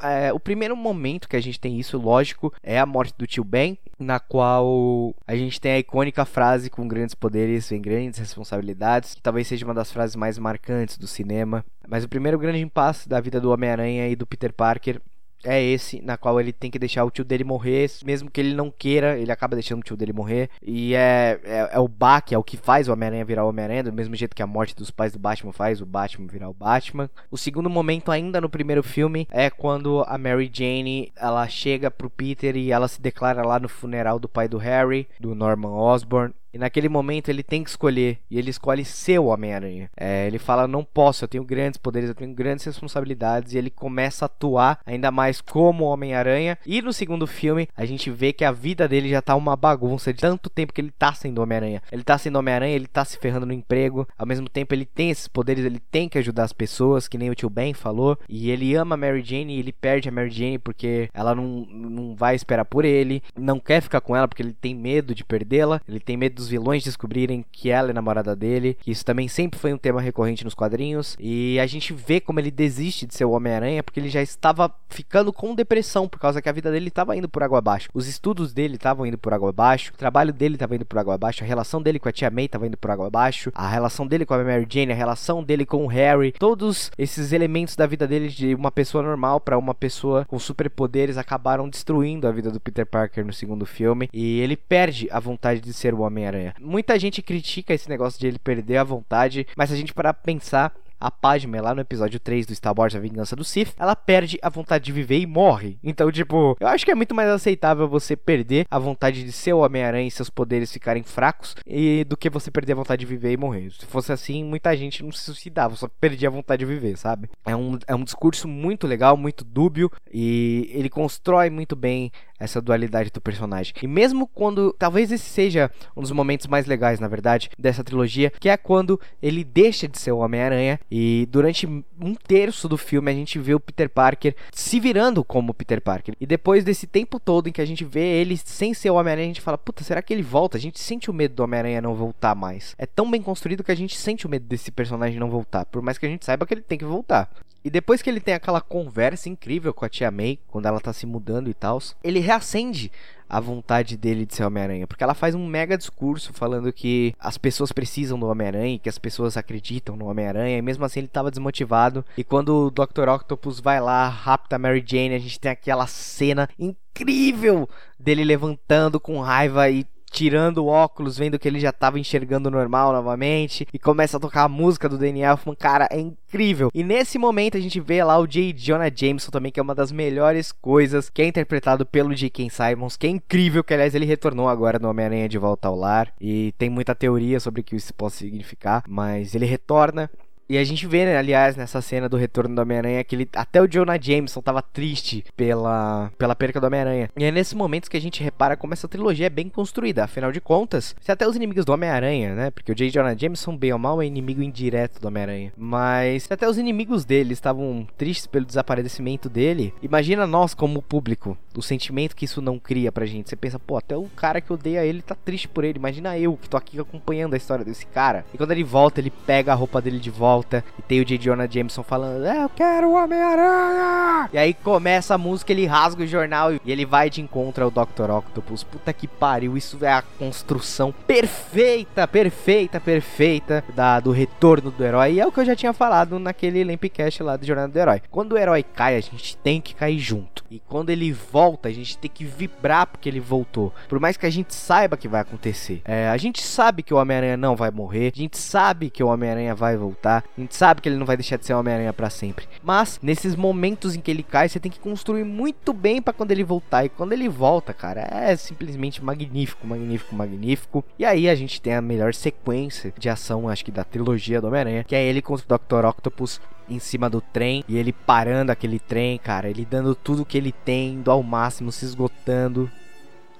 [0.00, 3.44] É, o primeiro momento que a gente tem isso, lógico, é a morte do tio
[3.44, 9.14] Ben, na qual a gente tem a icônica frase com grandes poderes vem grandes responsabilidades,
[9.14, 11.64] que talvez seja uma das frases mais marcantes do cinema.
[11.86, 15.00] Mas o primeiro grande impasse da vida do Homem-Aranha e do Peter Parker
[15.46, 18.54] é esse, na qual ele tem que deixar o tio dele morrer, mesmo que ele
[18.54, 20.50] não queira, ele acaba deixando o tio dele morrer.
[20.60, 23.84] E é, é, é o baque, é o que faz o Homem-Aranha virar o Homem-Aranha,
[23.84, 26.54] do mesmo jeito que a morte dos pais do Batman faz o Batman virar o
[26.54, 27.08] Batman.
[27.30, 32.10] O segundo momento, ainda no primeiro filme, é quando a Mary Jane ela chega pro
[32.10, 36.34] Peter e ela se declara lá no funeral do pai do Harry, do Norman Osborn.
[36.56, 38.18] E naquele momento ele tem que escolher.
[38.30, 39.90] E ele escolhe ser o Homem-Aranha.
[39.94, 43.52] É, ele fala: Não posso, eu tenho grandes poderes, eu tenho grandes responsabilidades.
[43.52, 46.56] E ele começa a atuar ainda mais como Homem-Aranha.
[46.64, 50.14] E no segundo filme, a gente vê que a vida dele já tá uma bagunça
[50.14, 51.82] de tanto tempo que ele tá sendo Homem-Aranha.
[51.92, 54.08] Ele tá sendo Homem-Aranha, ele tá se ferrando no emprego.
[54.16, 57.28] Ao mesmo tempo, ele tem esses poderes, ele tem que ajudar as pessoas, que nem
[57.28, 58.18] o tio Ben falou.
[58.30, 61.66] E ele ama a Mary Jane e ele perde a Mary Jane porque ela não,
[61.70, 63.22] não vai esperar por ele.
[63.38, 65.82] Não quer ficar com ela porque ele tem medo de perdê-la.
[65.86, 69.58] Ele tem medo dos os vilões descobrirem que ela é namorada dele, isso também sempre
[69.58, 73.24] foi um tema recorrente nos quadrinhos, e a gente vê como ele desiste de ser
[73.24, 76.88] o Homem-Aranha porque ele já estava ficando com depressão por causa que a vida dele
[76.88, 77.88] estava indo por água abaixo.
[77.92, 81.14] Os estudos dele estavam indo por água abaixo, o trabalho dele estava indo por água
[81.14, 84.06] abaixo, a relação dele com a tia May estava indo por água abaixo, a relação
[84.06, 87.86] dele com a Mary Jane, a relação dele com o Harry, todos esses elementos da
[87.86, 92.50] vida dele de uma pessoa normal para uma pessoa com superpoderes acabaram destruindo a vida
[92.50, 96.25] do Peter Parker no segundo filme e ele perde a vontade de ser o Homem-Aranha
[96.26, 96.54] Homem-Aranha.
[96.60, 100.12] Muita gente critica esse negócio de ele perder a vontade, mas se a gente parar
[100.12, 103.74] pra pensar, a Padme, lá no episódio 3 do Star Wars A Vingança do Sith,
[103.78, 105.78] ela perde a vontade de viver e morre.
[105.82, 109.52] Então, tipo, eu acho que é muito mais aceitável você perder a vontade de ser
[109.52, 113.06] o Homem-Aranha e seus poderes ficarem fracos e do que você perder a vontade de
[113.06, 113.70] viver e morrer.
[113.72, 117.28] Se fosse assim, muita gente não se suicidava, só perdia a vontade de viver, sabe?
[117.44, 122.60] É um, é um discurso muito legal, muito dúbio e ele constrói muito bem essa
[122.60, 123.72] dualidade do personagem.
[123.82, 128.30] E mesmo quando, talvez esse seja um dos momentos mais legais, na verdade, dessa trilogia,
[128.38, 133.10] que é quando ele deixa de ser o Homem-Aranha e durante um terço do filme
[133.10, 136.14] a gente vê o Peter Parker se virando como Peter Parker.
[136.20, 139.26] E depois desse tempo todo em que a gente vê ele sem ser o Homem-Aranha,
[139.26, 140.56] a gente fala, puta, será que ele volta?
[140.56, 142.74] A gente sente o medo do Homem-Aranha não voltar mais.
[142.78, 145.82] É tão bem construído que a gente sente o medo desse personagem não voltar, por
[145.82, 147.30] mais que a gente saiba que ele tem que voltar.
[147.66, 150.92] E depois que ele tem aquela conversa incrível com a tia May, quando ela tá
[150.92, 152.92] se mudando e tal, ele reacende
[153.28, 154.86] a vontade dele de ser Homem-Aranha.
[154.86, 158.98] Porque ela faz um mega discurso falando que as pessoas precisam do Homem-Aranha, que as
[158.98, 162.04] pessoas acreditam no Homem-Aranha, e mesmo assim ele tava desmotivado.
[162.16, 163.08] E quando o Dr.
[163.08, 167.68] Octopus vai lá, rapta Mary Jane, a gente tem aquela cena incrível
[167.98, 169.86] dele levantando com raiva e
[170.16, 174.44] tirando o óculos, vendo que ele já tava enxergando normal novamente, e começa a tocar
[174.44, 176.70] a música do Danny Elfman, cara, é incrível.
[176.72, 178.54] E nesse momento a gente vê lá o J.
[178.54, 182.48] Jonah Jameson também, que é uma das melhores coisas, que é interpretado pelo J.K.
[182.48, 186.10] Simons, que é incrível, que aliás ele retornou agora no Homem-Aranha de Volta ao Lar,
[186.18, 190.10] e tem muita teoria sobre o que isso pode significar, mas ele retorna
[190.48, 193.60] e a gente vê, né, aliás, nessa cena do retorno do Homem-Aranha, que ele, até
[193.60, 197.10] o Jonah Jameson tava triste pela, pela perca do Homem-Aranha.
[197.16, 200.04] E é nesses momentos que a gente repara como essa trilogia é bem construída.
[200.04, 202.50] Afinal de contas, se até os inimigos do Homem-Aranha, né?
[202.52, 202.90] Porque o J.
[202.90, 205.52] Jonah Jameson, bem ou mal, é inimigo indireto do Homem-Aranha.
[205.56, 211.36] Mas se até os inimigos dele estavam tristes pelo desaparecimento dele, imagina nós como público,
[211.56, 213.28] o sentimento que isso não cria pra gente.
[213.28, 215.78] Você pensa, pô, até o cara que odeia ele tá triste por ele.
[215.78, 218.24] Imagina eu que tô aqui acompanhando a história desse cara.
[218.32, 221.04] E quando ele volta, ele pega a roupa dele de volta volta e tem o
[221.04, 221.18] J.
[221.18, 224.28] Jonah Jameson falando: Eu quero o Homem-Aranha!
[224.32, 227.70] E aí começa a música, ele rasga o jornal e ele vai de encontro ao
[227.70, 228.10] Dr.
[228.10, 228.62] Octopus.
[228.62, 235.14] Puta que pariu, isso é a construção perfeita, perfeita, perfeita da, do retorno do herói.
[235.14, 238.02] E é o que eu já tinha falado naquele Lampcast lá do Jornada do Herói.
[238.10, 240.44] Quando o herói cai, a gente tem que cair junto.
[240.50, 243.72] E quando ele volta, a gente tem que vibrar porque ele voltou.
[243.88, 245.82] Por mais que a gente saiba que vai acontecer.
[245.84, 248.12] É, a gente sabe que o Homem-Aranha não vai morrer.
[248.14, 250.24] A gente sabe que o Homem-Aranha vai voltar.
[250.36, 252.46] A gente sabe que ele não vai deixar de ser Homem-Aranha para sempre.
[252.62, 256.30] Mas nesses momentos em que ele cai, você tem que construir muito bem para quando
[256.30, 256.84] ele voltar.
[256.84, 260.84] E quando ele volta, cara, é simplesmente magnífico, magnífico, magnífico.
[260.98, 264.46] E aí a gente tem a melhor sequência de ação, acho que da trilogia do
[264.48, 265.86] Homem-Aranha, que é ele contra o Dr.
[265.86, 270.36] Octopus em cima do trem e ele parando aquele trem, cara, ele dando tudo que
[270.36, 272.70] ele tem, indo ao máximo, se esgotando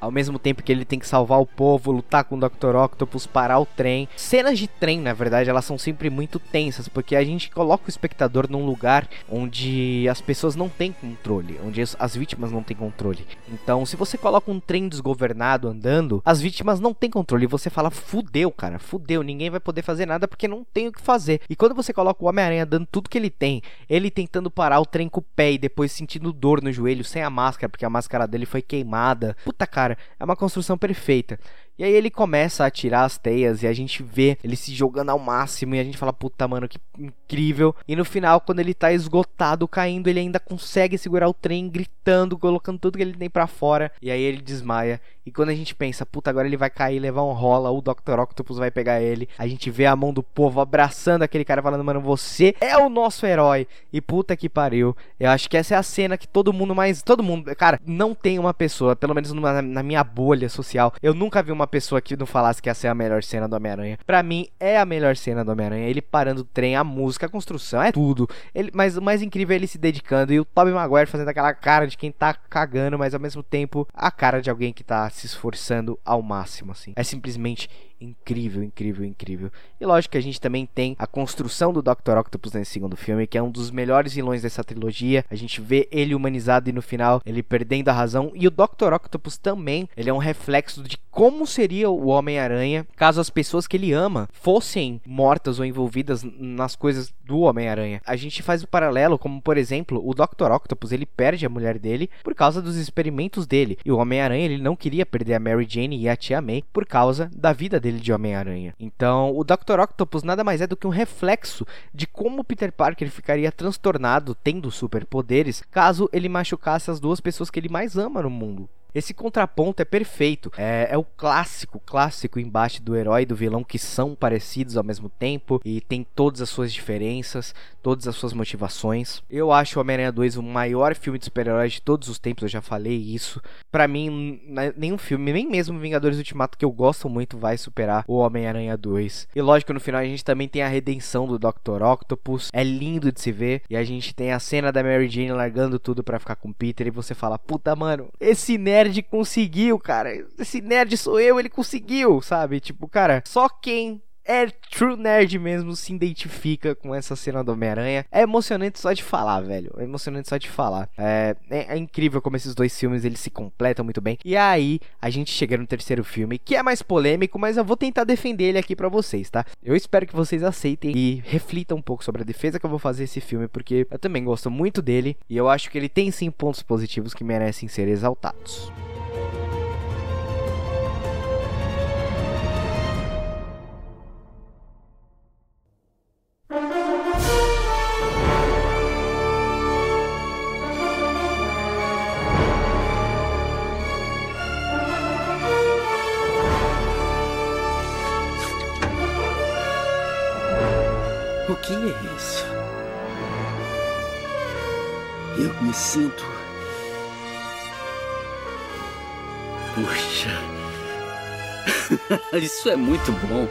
[0.01, 2.77] ao mesmo tempo que ele tem que salvar o povo, lutar com o Dr.
[2.77, 4.09] Octopus, parar o trem.
[4.17, 7.91] Cenas de trem, na verdade, elas são sempre muito tensas, porque a gente coloca o
[7.91, 13.27] espectador num lugar onde as pessoas não têm controle, onde as vítimas não têm controle.
[13.49, 17.45] Então, se você coloca um trem desgovernado andando, as vítimas não têm controle.
[17.45, 20.93] E você fala, fudeu, cara, fudeu, ninguém vai poder fazer nada porque não tem o
[20.93, 21.41] que fazer.
[21.49, 24.87] E quando você coloca o Homem-Aranha dando tudo que ele tem, ele tentando parar o
[24.87, 27.91] trem com o pé e depois sentindo dor no joelho sem a máscara, porque a
[27.91, 29.37] máscara dele foi queimada.
[29.45, 31.39] Puta, cara, é uma construção perfeita.
[31.79, 35.11] E aí ele começa a tirar as teias e a gente vê ele se jogando
[35.11, 37.77] ao máximo e a gente fala, puta, mano, que incrível.
[37.87, 42.39] E no final, quando ele tá esgotado, caindo, ele ainda consegue segurar o trem, gritando,
[42.39, 43.93] colocando tudo que ele tem para fora.
[44.01, 45.01] E aí ele desmaia.
[45.27, 48.21] E quando a gente pensa, puta, agora ele vai cair, levar um rola, o Dr.
[48.21, 49.29] Octopus vai pegar ele.
[49.37, 52.89] A gente vê a mão do povo abraçando aquele cara, falando, mano, você é o
[52.89, 53.67] nosso herói.
[53.93, 54.97] E puta que pariu.
[55.19, 57.03] Eu acho que essa é a cena que todo mundo mais.
[57.03, 57.53] Todo mundo.
[57.57, 61.51] Cara, não tem uma pessoa, pelo menos numa, na minha bolha social, eu nunca vi
[61.51, 63.99] uma pessoa que não falasse que essa é a melhor cena do Homem-Aranha.
[64.07, 65.89] Pra mim, é a melhor cena do Homem-Aranha.
[65.89, 68.29] Ele parando o trem, a música, a construção, é tudo.
[68.55, 71.53] Ele, mas o mais incrível é ele se dedicando e o Tobey Maguire fazendo aquela
[71.53, 75.11] cara de quem tá cagando, mas ao mesmo tempo a cara de alguém que tá
[75.17, 76.93] se esforçando ao máximo, assim.
[76.95, 77.69] É simplesmente
[78.01, 79.51] incrível, incrível, incrível.
[79.81, 82.17] E lógico que a gente também tem a construção do Dr.
[82.19, 85.25] Octopus nesse segundo filme, que é um dos melhores vilões dessa trilogia.
[85.31, 88.33] A gente vê ele humanizado e no final ele perdendo a razão.
[88.35, 88.93] E o Dr.
[88.95, 93.79] Octopus também, ele é um reflexo de como seria o Homem-Aranha caso as pessoas que
[93.79, 98.03] ele ama fossem mortas ou envolvidas nas coisas do Homem-Aranha.
[98.05, 100.51] A gente faz o paralelo, como por exemplo, o Dr.
[100.53, 103.79] Octopus, ele perde a mulher dele por causa dos experimentos dele.
[103.83, 106.85] E o Homem-Aranha, ele não queria perder a Mary Jane e a Tia May por
[106.85, 108.75] causa da vida dele de Homem-Aranha.
[108.79, 109.81] Então, o Dr.
[109.81, 114.71] Octopus nada mais é do que um reflexo de como Peter Parker ficaria transtornado tendo
[114.71, 118.69] superpoderes caso ele machucasse as duas pessoas que ele mais ama no mundo.
[118.97, 120.51] Esse contraponto é perfeito.
[120.57, 124.83] É, é, o clássico, clássico embate do herói e do vilão que são parecidos ao
[124.83, 129.23] mesmo tempo e tem todas as suas diferenças, todas as suas motivações.
[129.29, 132.49] Eu acho o Homem-Aranha 2 o maior filme de super-heróis de todos os tempos, eu
[132.49, 133.39] já falei isso.
[133.71, 134.41] Para mim,
[134.75, 139.29] nenhum filme, nem mesmo Vingadores Ultimato que eu gosto muito vai superar o Homem-Aranha 2.
[139.37, 141.83] E lógico, no final a gente também tem a redenção do Dr.
[141.83, 142.49] Octopus.
[142.51, 145.79] É lindo de se ver e a gente tem a cena da Mary Jane largando
[145.79, 150.11] tudo para ficar com Peter e você fala: "Puta, mano, esse nerd nerd conseguiu, cara.
[150.39, 152.61] Esse nerd sou eu, ele conseguiu, sabe?
[152.61, 158.05] Tipo, cara, só quem é true nerd mesmo se identifica com essa cena do Homem-Aranha.
[158.11, 159.73] É emocionante só de falar, velho.
[159.79, 160.89] É emocionante só de falar.
[160.99, 164.19] É, é, é, incrível como esses dois filmes eles se completam muito bem.
[164.25, 167.77] E aí a gente chega no terceiro filme, que é mais polêmico, mas eu vou
[167.77, 169.45] tentar defender ele aqui para vocês, tá?
[169.63, 172.79] Eu espero que vocês aceitem e reflitam um pouco sobre a defesa que eu vou
[172.79, 176.11] fazer esse filme, porque eu também gosto muito dele e eu acho que ele tem
[176.11, 178.73] sim pontos positivos que merecem ser exaltados.
[201.55, 202.45] Que é isso?
[205.39, 206.25] Eu me sinto.
[209.75, 210.31] Puxa.
[212.33, 213.47] Isso é muito bom.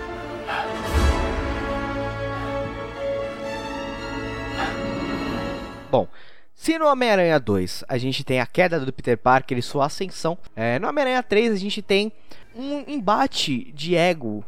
[5.91, 6.08] Bom,
[6.54, 10.38] se no Homem-Aranha 2 a gente tem a queda do Peter Parker e sua ascensão,
[10.56, 12.12] é, no Homem-Aranha 3 a gente tem
[12.56, 14.43] um embate de ego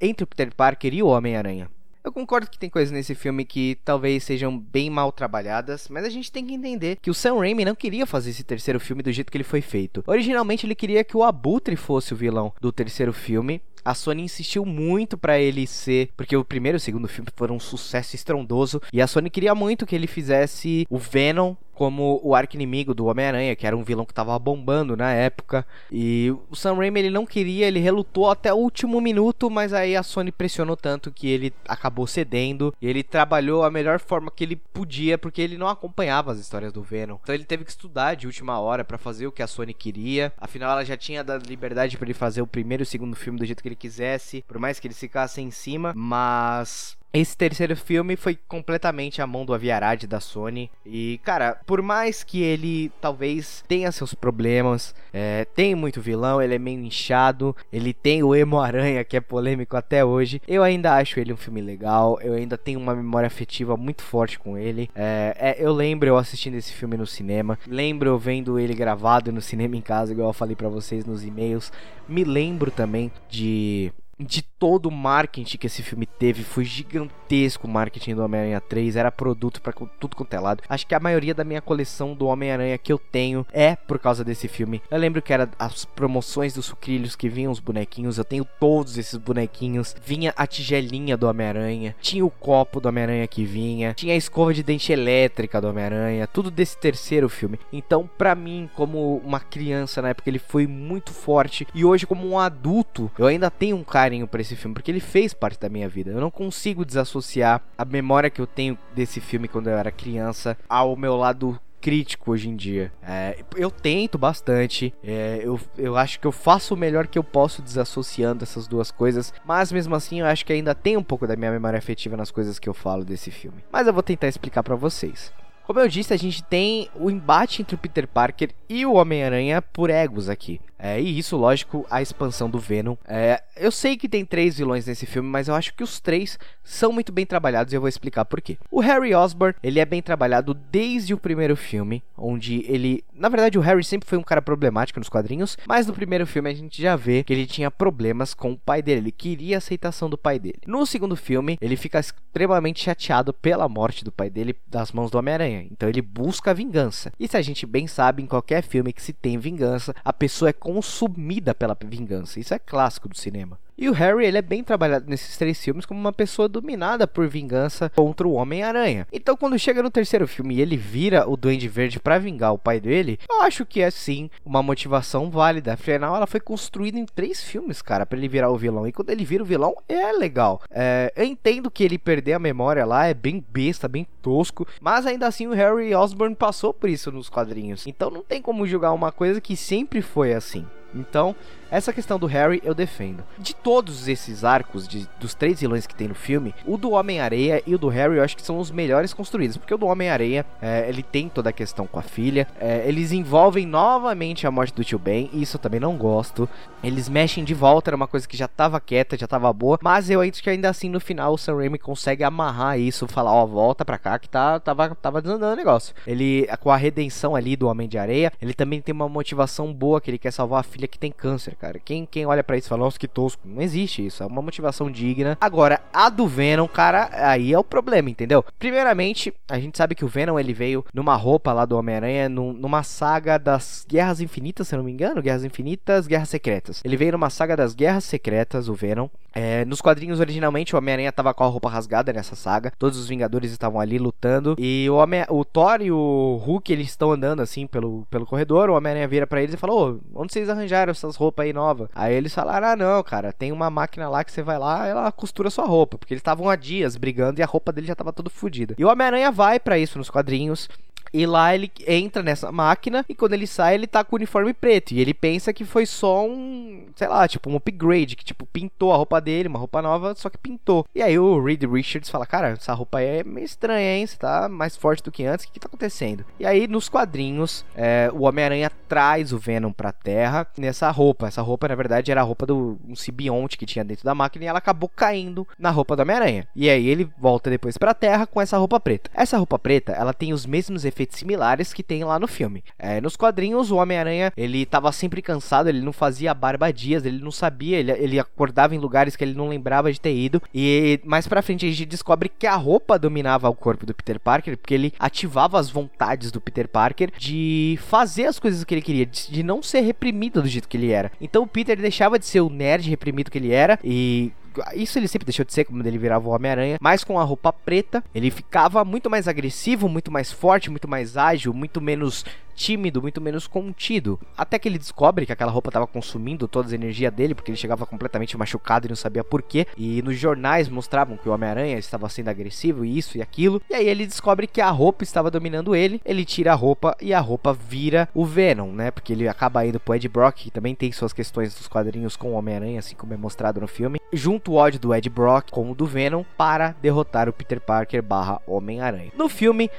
[0.00, 1.68] entre o Peter Parker e o Homem-Aranha.
[2.04, 6.08] Eu concordo que tem coisas nesse filme que talvez sejam bem mal trabalhadas, mas a
[6.08, 9.12] gente tem que entender que o Sam Raimi não queria fazer esse terceiro filme do
[9.12, 10.02] jeito que ele foi feito.
[10.04, 14.64] Originalmente ele queria que o Abutre fosse o vilão do terceiro filme, a Sony insistiu
[14.64, 18.80] muito para ele ser, porque o primeiro e o segundo filme foram um sucesso estrondoso,
[18.92, 23.56] e a Sony queria muito que ele fizesse o Venom como o arco-inimigo do Homem-Aranha,
[23.56, 25.66] que era um vilão que tava bombando na época.
[25.90, 29.96] E o Sam Raimi ele não queria, ele relutou até o último minuto, mas aí
[29.96, 32.72] a Sony pressionou tanto que ele acabou cedendo.
[32.80, 36.72] E ele trabalhou a melhor forma que ele podia, porque ele não acompanhava as histórias
[36.72, 37.16] do Venom.
[37.20, 40.32] Então ele teve que estudar de última hora para fazer o que a Sony queria.
[40.38, 43.40] Afinal, ela já tinha dado liberdade para ele fazer o primeiro e o segundo filme
[43.40, 47.76] do jeito que ele quisesse, por mais que eles ficassem em cima, mas esse terceiro
[47.76, 50.70] filme foi completamente a mão do Aviarad da Sony.
[50.84, 56.54] E, cara, por mais que ele talvez tenha seus problemas, é, tem muito vilão, ele
[56.54, 60.40] é meio inchado, ele tem o Emo Aranha, que é polêmico até hoje.
[60.48, 64.38] Eu ainda acho ele um filme legal, eu ainda tenho uma memória afetiva muito forte
[64.38, 64.88] com ele.
[64.94, 69.30] É, é, eu lembro eu assistindo esse filme no cinema, lembro eu vendo ele gravado
[69.30, 71.70] no cinema em casa, igual eu falei para vocês nos e-mails.
[72.08, 76.44] Me lembro também de de todo o marketing que esse filme teve.
[76.44, 78.96] Foi gigantesco o marketing do Homem-Aranha 3.
[78.96, 80.62] Era produto para tudo quanto é lado.
[80.68, 84.22] Acho que a maioria da minha coleção do Homem-Aranha que eu tenho é por causa
[84.22, 84.82] desse filme.
[84.90, 88.18] Eu lembro que era as promoções dos sucrilhos que vinham os bonequinhos.
[88.18, 89.96] Eu tenho todos esses bonequinhos.
[90.04, 91.96] Vinha a tigelinha do Homem-Aranha.
[92.00, 93.94] Tinha o copo do Homem-Aranha que vinha.
[93.94, 96.26] Tinha a escova de dente elétrica do Homem-Aranha.
[96.26, 97.58] Tudo desse terceiro filme.
[97.72, 101.66] Então, para mim, como uma criança na época, ele foi muito forte.
[101.74, 104.90] E hoje, como um adulto, eu ainda tenho um carinho carinho por esse filme, porque
[104.90, 106.10] ele fez parte da minha vida.
[106.10, 110.56] Eu não consigo desassociar a memória que eu tenho desse filme quando eu era criança
[110.68, 112.92] ao meu lado crítico hoje em dia.
[113.02, 117.24] É, eu tento bastante, é, eu, eu acho que eu faço o melhor que eu
[117.24, 121.26] posso desassociando essas duas coisas, mas mesmo assim eu acho que ainda tem um pouco
[121.26, 123.64] da minha memória afetiva nas coisas que eu falo desse filme.
[123.70, 125.32] Mas eu vou tentar explicar para vocês.
[125.64, 129.62] Como eu disse, a gente tem o embate entre o Peter Parker e o Homem-Aranha
[129.62, 130.60] por egos aqui.
[130.82, 132.96] É, e isso, lógico, a expansão do Venom.
[133.06, 136.36] É, eu sei que tem três vilões nesse filme, mas eu acho que os três
[136.64, 138.58] são muito bem trabalhados e eu vou explicar por quê.
[138.68, 143.04] O Harry Osborn, ele é bem trabalhado desde o primeiro filme, onde ele...
[143.14, 146.50] Na verdade, o Harry sempre foi um cara problemático nos quadrinhos, mas no primeiro filme
[146.50, 149.58] a gente já vê que ele tinha problemas com o pai dele, ele queria a
[149.58, 150.58] aceitação do pai dele.
[150.66, 155.18] No segundo filme, ele fica extremamente chateado pela morte do pai dele das mãos do
[155.18, 157.12] Homem-Aranha, então ele busca a vingança.
[157.20, 160.48] E se a gente bem sabe, em qualquer filme que se tem vingança, a pessoa
[160.48, 162.40] é consumida pela vingança.
[162.40, 163.58] Isso é clássico do cinema.
[163.76, 167.26] E o Harry, ele é bem trabalhado nesses três filmes como uma pessoa dominada por
[167.26, 169.06] vingança contra o Homem-Aranha.
[169.12, 172.58] Então, quando chega no terceiro filme e ele vira o Duende Verde para vingar o
[172.58, 175.72] pai dele, eu acho que é sim uma motivação válida.
[175.72, 178.86] Afinal, ela foi construída em três filmes, cara, para ele virar o vilão.
[178.86, 180.60] E quando ele vira o vilão, é legal.
[180.70, 185.06] É, eu entendo que ele perder a memória lá é bem besta, bem tosco, mas
[185.06, 187.86] ainda assim o Harry Osborn passou por isso nos quadrinhos.
[187.86, 190.66] Então não tem como julgar uma coisa que sempre foi assim.
[190.94, 191.34] Então,
[191.72, 193.24] essa questão do Harry eu defendo.
[193.38, 197.62] De todos esses arcos, de, dos três vilões que tem no filme, o do Homem-Areia
[197.66, 199.56] e o do Harry eu acho que são os melhores construídos.
[199.56, 202.46] Porque o do Homem-Areia, é, ele tem toda a questão com a filha.
[202.60, 206.46] É, eles envolvem novamente a morte do tio Ben, e isso eu também não gosto.
[206.84, 209.78] Eles mexem de volta, era uma coisa que já tava quieta, já tava boa.
[209.82, 213.32] Mas eu acho que ainda assim no final o Sam Raimi consegue amarrar isso, falar,
[213.32, 215.94] ó, oh, volta pra cá que tá, tava, tava desandando o negócio.
[216.06, 220.02] Ele, com a redenção ali do Homem de Areia, ele também tem uma motivação boa
[220.02, 221.78] que ele quer salvar a filha que tem câncer cara.
[221.78, 223.42] Quem, quem olha para isso e fala, nossa, que tosco.
[223.44, 224.22] Não existe isso.
[224.22, 225.38] É uma motivação digna.
[225.40, 228.44] Agora, a do Venom, cara, aí é o problema, entendeu?
[228.58, 232.82] Primeiramente, a gente sabe que o Venom ele veio numa roupa lá do Homem-Aranha, numa
[232.82, 235.22] saga das Guerras Infinitas, se eu não me engano.
[235.22, 236.80] Guerras Infinitas, Guerras Secretas.
[236.84, 239.08] Ele veio numa saga das Guerras Secretas, o Venom.
[239.34, 242.72] É, nos quadrinhos, originalmente, o Homem-Aranha tava com a roupa rasgada nessa saga.
[242.78, 244.54] Todos os Vingadores estavam ali lutando.
[244.58, 248.68] E o, Homem o Thor e o Hulk, eles estão andando assim pelo, pelo corredor.
[248.68, 251.88] O Homem-Aranha vira para eles e falou: onde vocês arranjaram essas roupas aí novas?
[251.94, 255.12] Aí eles falaram: ah, não, cara, tem uma máquina lá que você vai lá ela
[255.12, 255.98] costura sua roupa.
[255.98, 258.74] Porque eles estavam há dias brigando e a roupa dele já tava toda fodida.
[258.78, 260.68] E o Homem-Aranha vai para isso nos quadrinhos.
[261.12, 264.54] E lá ele entra nessa máquina e quando ele sai, ele tá com o uniforme
[264.54, 264.92] preto.
[264.92, 268.92] E ele pensa que foi só um, sei lá, tipo um upgrade, que tipo pintou
[268.92, 270.86] a roupa dele, uma roupa nova, só que pintou.
[270.94, 274.06] E aí o Reed Richards fala: Cara, essa roupa aí é meio estranha, hein?
[274.06, 276.24] Você tá mais forte do que antes, o que, que tá acontecendo?
[276.40, 281.26] E aí nos quadrinhos, é, o Homem-Aranha traz o Venom pra terra nessa roupa.
[281.26, 284.44] Essa roupa, na verdade, era a roupa do um simbionte que tinha dentro da máquina
[284.44, 286.46] e ela acabou caindo na roupa do Homem-Aranha.
[286.54, 289.10] E aí ele volta depois pra terra com essa roupa preta.
[289.14, 292.62] Essa roupa preta, ela tem os mesmos efeitos similares que tem lá no filme.
[292.78, 297.22] É, nos quadrinhos, o Homem-Aranha, ele tava sempre cansado, ele não fazia barba dias, ele
[297.22, 300.42] não sabia, ele, ele acordava em lugares que ele não lembrava de ter ido.
[300.54, 304.18] E mais pra frente a gente descobre que a roupa dominava o corpo do Peter
[304.18, 308.82] Parker, porque ele ativava as vontades do Peter Parker de fazer as coisas que ele
[308.82, 311.10] queria, de, de não ser reprimido do jeito que ele era.
[311.20, 314.32] Então o Peter deixava de ser o nerd reprimido que ele era e
[314.74, 317.52] isso ele sempre deixou de ser quando ele virava o Homem-Aranha, mas com a roupa
[317.52, 322.24] preta, ele ficava muito mais agressivo, muito mais forte, muito mais ágil, muito menos
[322.54, 324.18] tímido, muito menos contido.
[324.36, 327.58] Até que ele descobre que aquela roupa estava consumindo toda a energia dele, porque ele
[327.58, 329.66] chegava completamente machucado e não sabia porquê.
[329.76, 333.60] E nos jornais mostravam que o Homem-Aranha estava sendo agressivo, e isso e aquilo.
[333.68, 336.00] E aí ele descobre que a roupa estava dominando ele.
[336.04, 338.90] Ele tira a roupa e a roupa vira o Venom, né?
[338.90, 342.32] Porque ele acaba indo pro Ed Brock, que também tem suas questões dos quadrinhos com
[342.32, 344.00] o Homem-Aranha, assim como é mostrado no filme.
[344.12, 348.02] Junto o ódio do Ed Brock com o do Venom para derrotar o Peter Parker
[348.02, 349.12] barra Homem-Aranha.
[349.16, 349.70] No filme,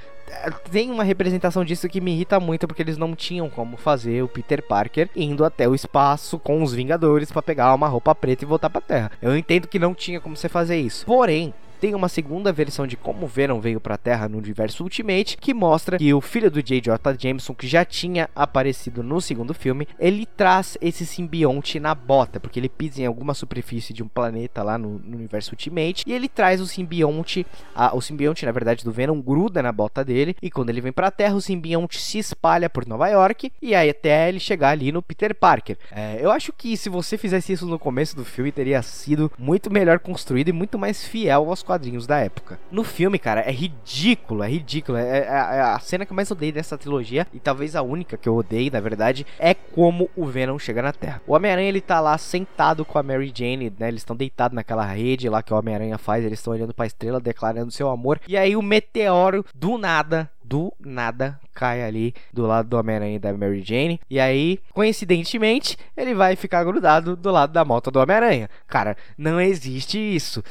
[0.71, 4.27] tem uma representação disso que me irrita muito porque eles não tinham como fazer o
[4.27, 8.47] Peter Parker indo até o espaço com os Vingadores para pegar uma roupa preta e
[8.47, 9.11] voltar para Terra.
[9.21, 11.05] Eu entendo que não tinha como você fazer isso.
[11.05, 11.53] Porém,
[11.83, 15.53] tem uma segunda versão de como Venom veio para a Terra no universo Ultimate, que
[15.53, 16.97] mostra que o filho do J.J.
[17.19, 22.57] Jameson, que já tinha aparecido no segundo filme, ele traz esse simbionte na bota, porque
[22.57, 26.29] ele pisa em alguma superfície de um planeta lá no, no universo Ultimate, e ele
[26.29, 30.49] traz o simbionte, a, o simbionte, na verdade, do Venom gruda na bota dele, e
[30.49, 33.89] quando ele vem para a Terra, o simbionte se espalha por Nova York, e aí
[33.89, 35.77] até ele chegar ali no Peter Parker.
[35.91, 39.69] É, eu acho que se você fizesse isso no começo do filme, teria sido muito
[39.69, 41.61] melhor construído e muito mais fiel aos
[42.07, 42.59] da época.
[42.71, 44.97] No filme, cara, é ridículo, é ridículo.
[44.97, 48.17] É, é, é, a cena que eu mais odeio dessa trilogia, e talvez a única
[48.17, 51.21] que eu odeio, na verdade, é como o Venom chega na Terra.
[51.27, 53.87] O Homem-Aranha, ele tá lá sentado com a Mary Jane, né?
[53.87, 57.19] Eles estão deitados naquela rede lá que o Homem-Aranha faz, eles estão olhando pra estrela,
[57.19, 58.19] declarando seu amor.
[58.27, 63.19] E aí o meteoro, do nada, do nada cai ali do lado do Homem-Aranha e
[63.19, 63.99] da Mary Jane.
[64.09, 68.49] E aí, coincidentemente, ele vai ficar grudado do lado da moto do Homem-Aranha.
[68.67, 70.43] Cara, não existe isso.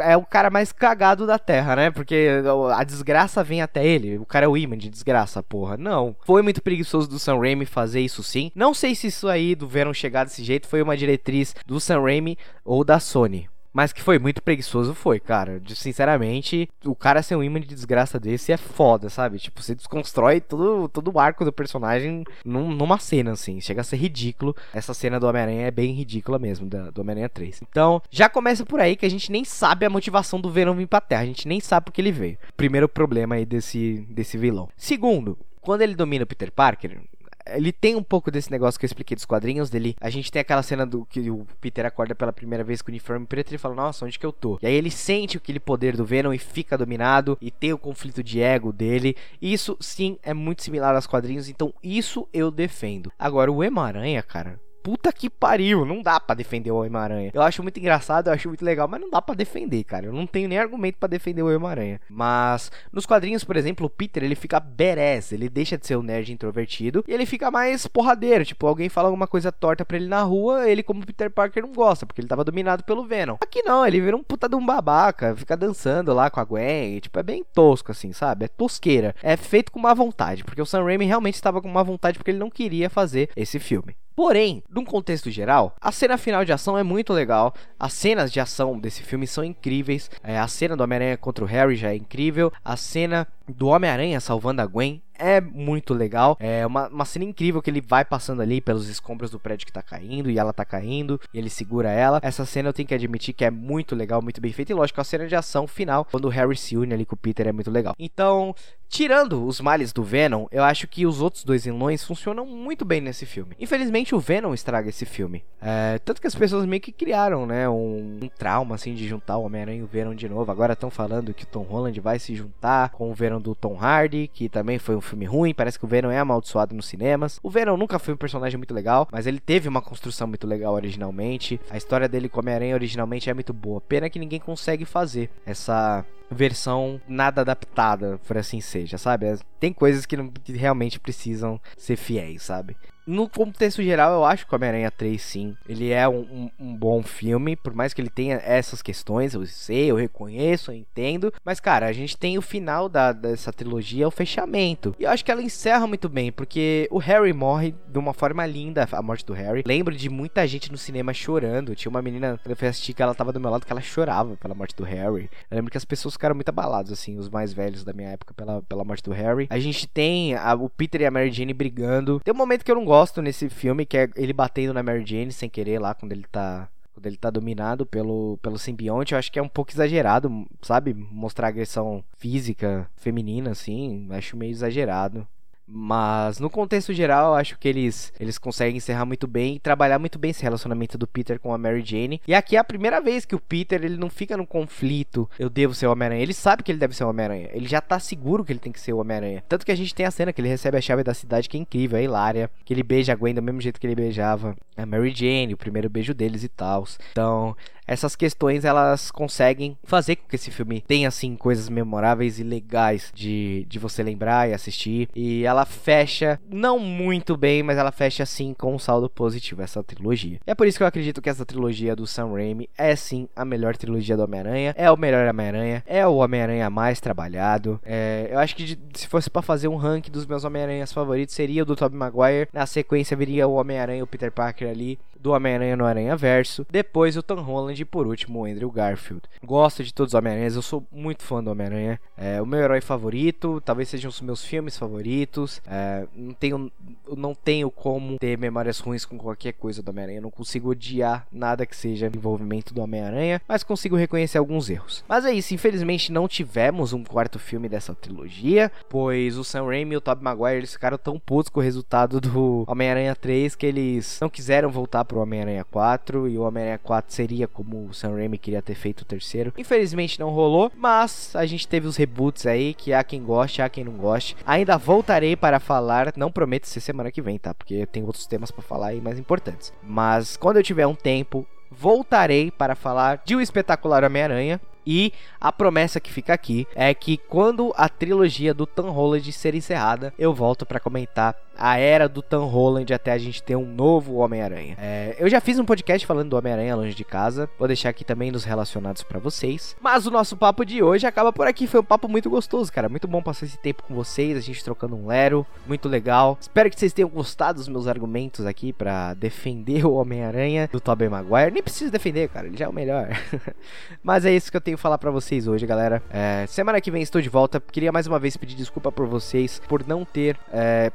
[0.00, 1.90] É o cara mais cagado da Terra, né?
[1.90, 2.28] Porque
[2.74, 4.18] a desgraça vem até ele.
[4.18, 5.76] O cara é o imã de desgraça, porra.
[5.76, 6.14] Não.
[6.24, 8.52] Foi muito preguiçoso do Sam Raimi fazer isso sim.
[8.54, 12.02] Não sei se isso aí do Venom chegar desse jeito foi uma diretriz do Sam
[12.02, 13.48] Raimi ou da Sony.
[13.72, 15.60] Mas que foi muito preguiçoso, foi, cara.
[15.68, 19.38] Sinceramente, o cara ser um imã de desgraça desse é foda, sabe?
[19.38, 23.60] Tipo, você desconstrói todo, todo o arco do personagem num, numa cena, assim.
[23.60, 24.54] Chega a ser ridículo.
[24.74, 27.62] Essa cena do Homem-Aranha é bem ridícula mesmo, da, do Homem-Aranha 3.
[27.68, 30.86] Então, já começa por aí que a gente nem sabe a motivação do Venom vir
[30.86, 31.22] pra Terra.
[31.22, 32.38] A gente nem sabe por que ele veio.
[32.56, 34.68] Primeiro problema aí desse, desse vilão.
[34.76, 37.00] Segundo, quando ele domina o Peter Parker,
[37.46, 39.96] ele tem um pouco desse negócio que eu expliquei dos quadrinhos dele.
[40.00, 42.92] A gente tem aquela cena do que o Peter acorda pela primeira vez com o
[42.92, 44.58] uniforme preto e ele fala: Nossa, onde que eu tô?
[44.62, 48.22] E aí ele sente aquele poder do Venom e fica dominado e tem o conflito
[48.22, 49.16] de ego dele.
[49.40, 53.12] Isso sim é muito similar aos quadrinhos, então isso eu defendo.
[53.18, 57.30] Agora, o Ema-Aranha, cara puta que pariu, não dá para defender o Homem-Aranha.
[57.32, 60.06] Eu acho muito engraçado, eu acho muito legal, mas não dá para defender, cara.
[60.06, 62.00] Eu não tenho nem argumento para defender o Homem-Aranha.
[62.08, 66.02] Mas nos quadrinhos, por exemplo, o Peter, ele fica badass, ele deixa de ser um
[66.02, 70.08] nerd introvertido e ele fica mais porradeiro, tipo, alguém fala alguma coisa torta para ele
[70.08, 73.36] na rua, ele como Peter Parker não gosta, porque ele tava dominado pelo Venom.
[73.40, 76.96] Aqui não, ele vira um puta de um babaca, fica dançando lá com a Gwen,
[76.96, 78.46] e, tipo, é bem tosco assim, sabe?
[78.46, 79.14] É tosqueira.
[79.22, 82.30] É feito com má vontade, porque o Sam Raimi realmente estava com má vontade porque
[82.30, 83.96] ele não queria fazer esse filme.
[84.14, 87.54] Porém, num contexto geral, a cena final de ação é muito legal.
[87.78, 90.10] As cenas de ação desse filme são incríveis.
[90.22, 92.52] É, a cena do Homem-Aranha contra o Harry já é incrível.
[92.64, 96.36] A cena do Homem-Aranha salvando a Gwen é muito legal.
[96.40, 99.72] É uma, uma cena incrível que ele vai passando ali pelos escombros do prédio que
[99.72, 102.18] tá caindo e ela tá caindo e ele segura ela.
[102.22, 104.72] Essa cena eu tenho que admitir que é muito legal, muito bem feita.
[104.72, 107.18] E lógico, a cena de ação final, quando o Harry se une ali com o
[107.18, 107.94] Peter, é muito legal.
[107.98, 108.54] Então,
[108.92, 113.00] tirando os males do Venom, eu acho que os outros dois vilões funcionam muito bem
[113.00, 113.56] nesse filme.
[113.58, 115.42] Infelizmente, o Venom estraga esse filme.
[115.62, 119.38] É, tanto que as pessoas meio que criaram, né, um, um trauma assim de juntar
[119.38, 120.52] o Homem-Aranha e o Venom de novo.
[120.52, 123.78] Agora estão falando que o Tom Holland vai se juntar com o Venom do Tom
[123.80, 125.54] Hardy, que também foi um filme ruim.
[125.54, 127.40] Parece que o Venom é amaldiçoado nos cinemas.
[127.42, 130.74] O Venom nunca foi um personagem muito legal, mas ele teve uma construção muito legal
[130.74, 131.58] originalmente.
[131.70, 133.80] A história dele com Homem-Aranha originalmente é muito boa.
[133.80, 138.81] Pena que ninguém consegue fazer essa versão nada adaptada, por assim ser.
[138.82, 139.38] Seja, sabe?
[139.58, 142.76] Tem coisas que, não, que realmente precisam ser fiéis, sabe?
[143.06, 146.76] No contexto geral, eu acho que o Homem-Aranha 3, sim, ele é um, um- um
[146.76, 151.32] bom filme, por mais que ele tenha essas questões, eu sei, eu reconheço, eu entendo,
[151.44, 155.24] mas, cara, a gente tem o final da, dessa trilogia, o fechamento, e eu acho
[155.24, 159.26] que ela encerra muito bem, porque o Harry morre de uma forma linda, a morte
[159.26, 159.64] do Harry.
[159.66, 163.02] Lembro de muita gente no cinema chorando, tinha uma menina, quando eu fui assistir, que
[163.02, 165.28] ela tava do meu lado, que ela chorava pela morte do Harry.
[165.50, 168.32] Eu lembro que as pessoas ficaram muito abaladas, assim, os mais velhos da minha época,
[168.32, 169.48] pela, pela morte do Harry.
[169.50, 172.20] A gente tem a- o Peter e a Mary Jane brigando.
[172.22, 172.91] Tem um momento que eu não gosto
[173.22, 176.68] nesse filme, que é ele batendo na Mary Jane sem querer lá, quando ele tá.
[176.92, 180.92] Quando ele tá dominado pelo, pelo simbionte, eu acho que é um pouco exagerado, sabe?
[180.92, 185.26] Mostrar agressão física feminina, assim, acho meio exagerado.
[185.74, 190.18] Mas no contexto geral, acho que eles, eles conseguem encerrar muito bem e trabalhar muito
[190.18, 192.20] bem esse relacionamento do Peter com a Mary Jane.
[192.28, 195.28] E aqui é a primeira vez que o Peter ele não fica num conflito.
[195.38, 196.22] Eu devo ser o Homem-Aranha.
[196.22, 197.48] Ele sabe que ele deve ser o Homem-Aranha.
[197.52, 199.42] Ele já tá seguro que ele tem que ser o Homem-Aranha.
[199.48, 201.56] Tanto que a gente tem a cena que ele recebe a chave da cidade, que
[201.56, 202.50] é incrível, é hilária.
[202.64, 205.56] Que ele beija a Gwen do mesmo jeito que ele beijava a Mary Jane, o
[205.56, 206.86] primeiro beijo deles e tal.
[207.12, 207.56] Então,
[207.86, 213.10] essas questões elas conseguem fazer com que esse filme tenha assim coisas memoráveis e legais
[213.14, 215.08] de, de você lembrar e assistir.
[215.14, 219.82] E ela fecha, não muito bem, mas ela fecha assim com um saldo positivo essa
[219.82, 220.38] trilogia.
[220.46, 223.28] E é por isso que eu acredito que essa trilogia do Sam Raimi é sim
[223.34, 227.80] a melhor trilogia do Homem-Aranha, é o melhor Homem-Aranha, é o Homem-Aranha mais trabalhado.
[227.84, 231.34] É, eu acho que de- se fosse pra fazer um ranking dos meus Homem-Aranhas favoritos
[231.34, 232.48] seria o do Tobey Maguire.
[232.52, 236.66] Na sequência viria o Homem-Aranha e o Peter Parker ali do Homem-Aranha no Aranha Verso.
[236.70, 239.22] Depois o Tom Holland e por último o Andrew Garfield.
[239.44, 242.00] Gosto de todos os Homem-Aranhas, eu sou muito fã do Homem-Aranha.
[242.16, 245.62] É o meu herói favorito, talvez sejam os meus filmes favoritos.
[245.66, 246.72] É, não, tenho,
[247.16, 250.20] não tenho como ter memórias ruins com qualquer coisa do Homem-Aranha.
[250.20, 255.04] Não consigo odiar nada que seja envolvimento do Homem-Aranha, mas consigo reconhecer alguns erros.
[255.08, 259.94] Mas é isso, infelizmente não tivemos um quarto filme dessa trilogia, pois o Sam Raimi
[259.94, 263.66] e o Tobey Maguire eles ficaram tão putos com o resultado do Homem-Aranha 3 que
[263.66, 268.14] eles não quiseram voltar pro Homem-Aranha 4 e o Homem-Aranha 4 seria como o Sam
[268.14, 269.52] Raimi queria ter feito o terceiro.
[269.58, 273.68] Infelizmente não rolou, mas a gente teve os reboots aí que há quem goste, há
[273.68, 274.34] quem não goste.
[274.46, 277.52] Ainda voltarei para falar, não prometo ser semana que vem, tá?
[277.52, 279.72] Porque tenho outros temas para falar aí mais importantes.
[279.82, 284.58] Mas quando eu tiver um tempo, voltarei para falar de O Espetacular Homem-Aranha.
[284.86, 289.54] E a promessa que fica aqui é que quando a trilogia do Tom Holland ser
[289.54, 293.66] encerrada, eu volto para comentar a era do Tom Holland até a gente ter um
[293.66, 294.76] novo Homem-Aranha.
[294.78, 298.04] É, eu já fiz um podcast falando do Homem-Aranha longe de casa, vou deixar aqui
[298.04, 299.76] também nos relacionados para vocês.
[299.80, 302.88] Mas o nosso papo de hoje acaba por aqui, foi um papo muito gostoso, cara,
[302.88, 306.38] muito bom passar esse tempo com vocês, a gente trocando um lero, muito legal.
[306.40, 311.08] Espero que vocês tenham gostado dos meus argumentos aqui para defender o Homem-Aranha do Tobey
[311.08, 311.52] Maguire.
[311.52, 313.08] Nem preciso defender, cara, ele já é o melhor.
[314.02, 316.02] Mas é isso que eu tenho que falar pra vocês hoje, galera.
[316.10, 317.60] É, semana que vem estou de volta.
[317.60, 320.90] Queria mais uma vez pedir desculpa por vocês por não ter é,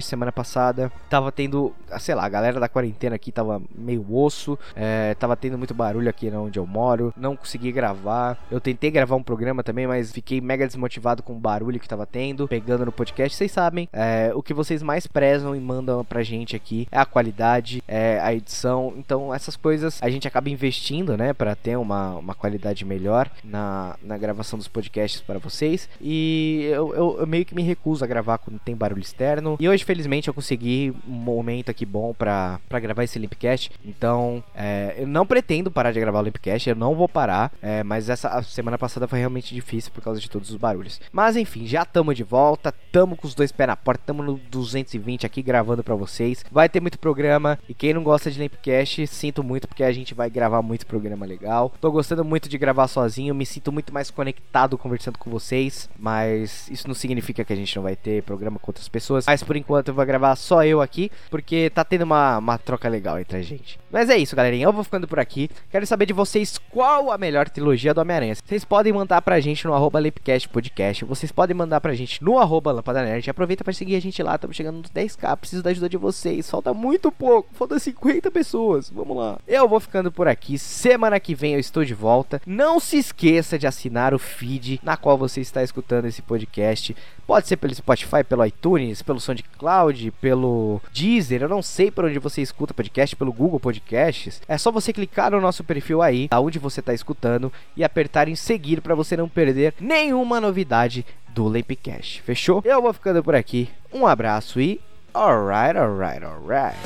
[0.00, 0.90] semana passada.
[1.08, 4.58] Tava tendo, ah, sei lá, a galera da quarentena aqui tava meio osso.
[4.74, 7.12] é, tava tendo muito barulho aqui onde eu moro.
[7.16, 8.38] Não consegui gravar.
[8.50, 12.06] Eu tentei gravar um programa também, mas fiquei mega desmotivado com o barulho que tava
[12.06, 13.36] tendo, pegando no podcast.
[13.36, 17.06] Vocês sabem, é, o que vocês mais prezam e mandam pra gente aqui é a
[17.06, 18.94] qualidade, é a edição.
[18.96, 23.07] Então, essas coisas a gente acaba investindo, né, Pra ter uma, uma qualidade melhor
[23.44, 25.88] na, na gravação dos podcasts para vocês.
[26.00, 29.56] E eu, eu, eu meio que me recuso a gravar quando tem barulho externo.
[29.60, 33.70] E hoje, felizmente, eu consegui um momento aqui bom pra gravar esse Limpcast.
[33.84, 37.52] Então, é, eu não pretendo parar de gravar o Limpcast, eu não vou parar.
[37.62, 41.00] é, mas essa semana passada foi realmente difícil por causa de todos os barulhos.
[41.12, 44.40] Mas enfim, já tamo de volta, tamo com os dois pés na porta, tamo no
[44.50, 46.44] 220 aqui gravando pra vocês.
[46.50, 47.58] Vai ter muito programa.
[47.68, 51.26] E quem não gosta de Limpcast, sinto muito porque a gente vai gravar muito programa
[51.26, 51.72] legal.
[51.80, 55.88] Tô gostando muito de gravar sozinho, me sinto muito mais conectado conversando com vocês.
[55.98, 59.26] Mas isso não significa que a gente não vai ter programa com outras pessoas.
[59.26, 62.88] Mas por enquanto eu vou gravar só eu aqui, porque tá tendo uma, uma troca
[62.88, 63.78] legal entre a gente.
[63.90, 64.66] Mas é isso, galerinha.
[64.66, 65.48] Eu vou ficando por aqui.
[65.70, 68.34] Quero saber de vocês qual a melhor trilogia do Homem-Aranha.
[68.34, 69.98] Vocês podem mandar pra gente no arroba
[70.52, 71.04] Podcast.
[71.04, 73.30] Vocês podem mandar pra gente no arroba Lampada Nerd.
[73.30, 74.34] Aproveita pra seguir a gente lá.
[74.34, 75.36] Estamos chegando nos 10k.
[75.36, 76.50] Preciso da ajuda de vocês.
[76.50, 77.48] Falta muito pouco.
[77.54, 78.90] Falta 50 pessoas.
[78.90, 79.38] Vamos lá.
[79.48, 80.58] Eu vou ficando por aqui.
[80.58, 82.42] Semana que vem eu estou de volta.
[82.46, 86.94] Não se esqueça de assinar o feed na qual você está escutando esse podcast.
[87.26, 91.42] Pode ser pelo Spotify, pelo iTunes, pelo SoundCloud, pelo Deezer.
[91.42, 94.42] Eu não sei por onde você escuta podcast, pelo Google Podcasts.
[94.48, 98.34] É só você clicar no nosso perfil aí, aonde você está escutando, e apertar em
[98.34, 102.22] seguir para você não perder nenhuma novidade do Lampcast.
[102.22, 102.62] Fechou?
[102.64, 103.70] Eu vou ficando por aqui.
[103.92, 104.80] Um abraço e
[105.14, 106.78] alright, alright, alright.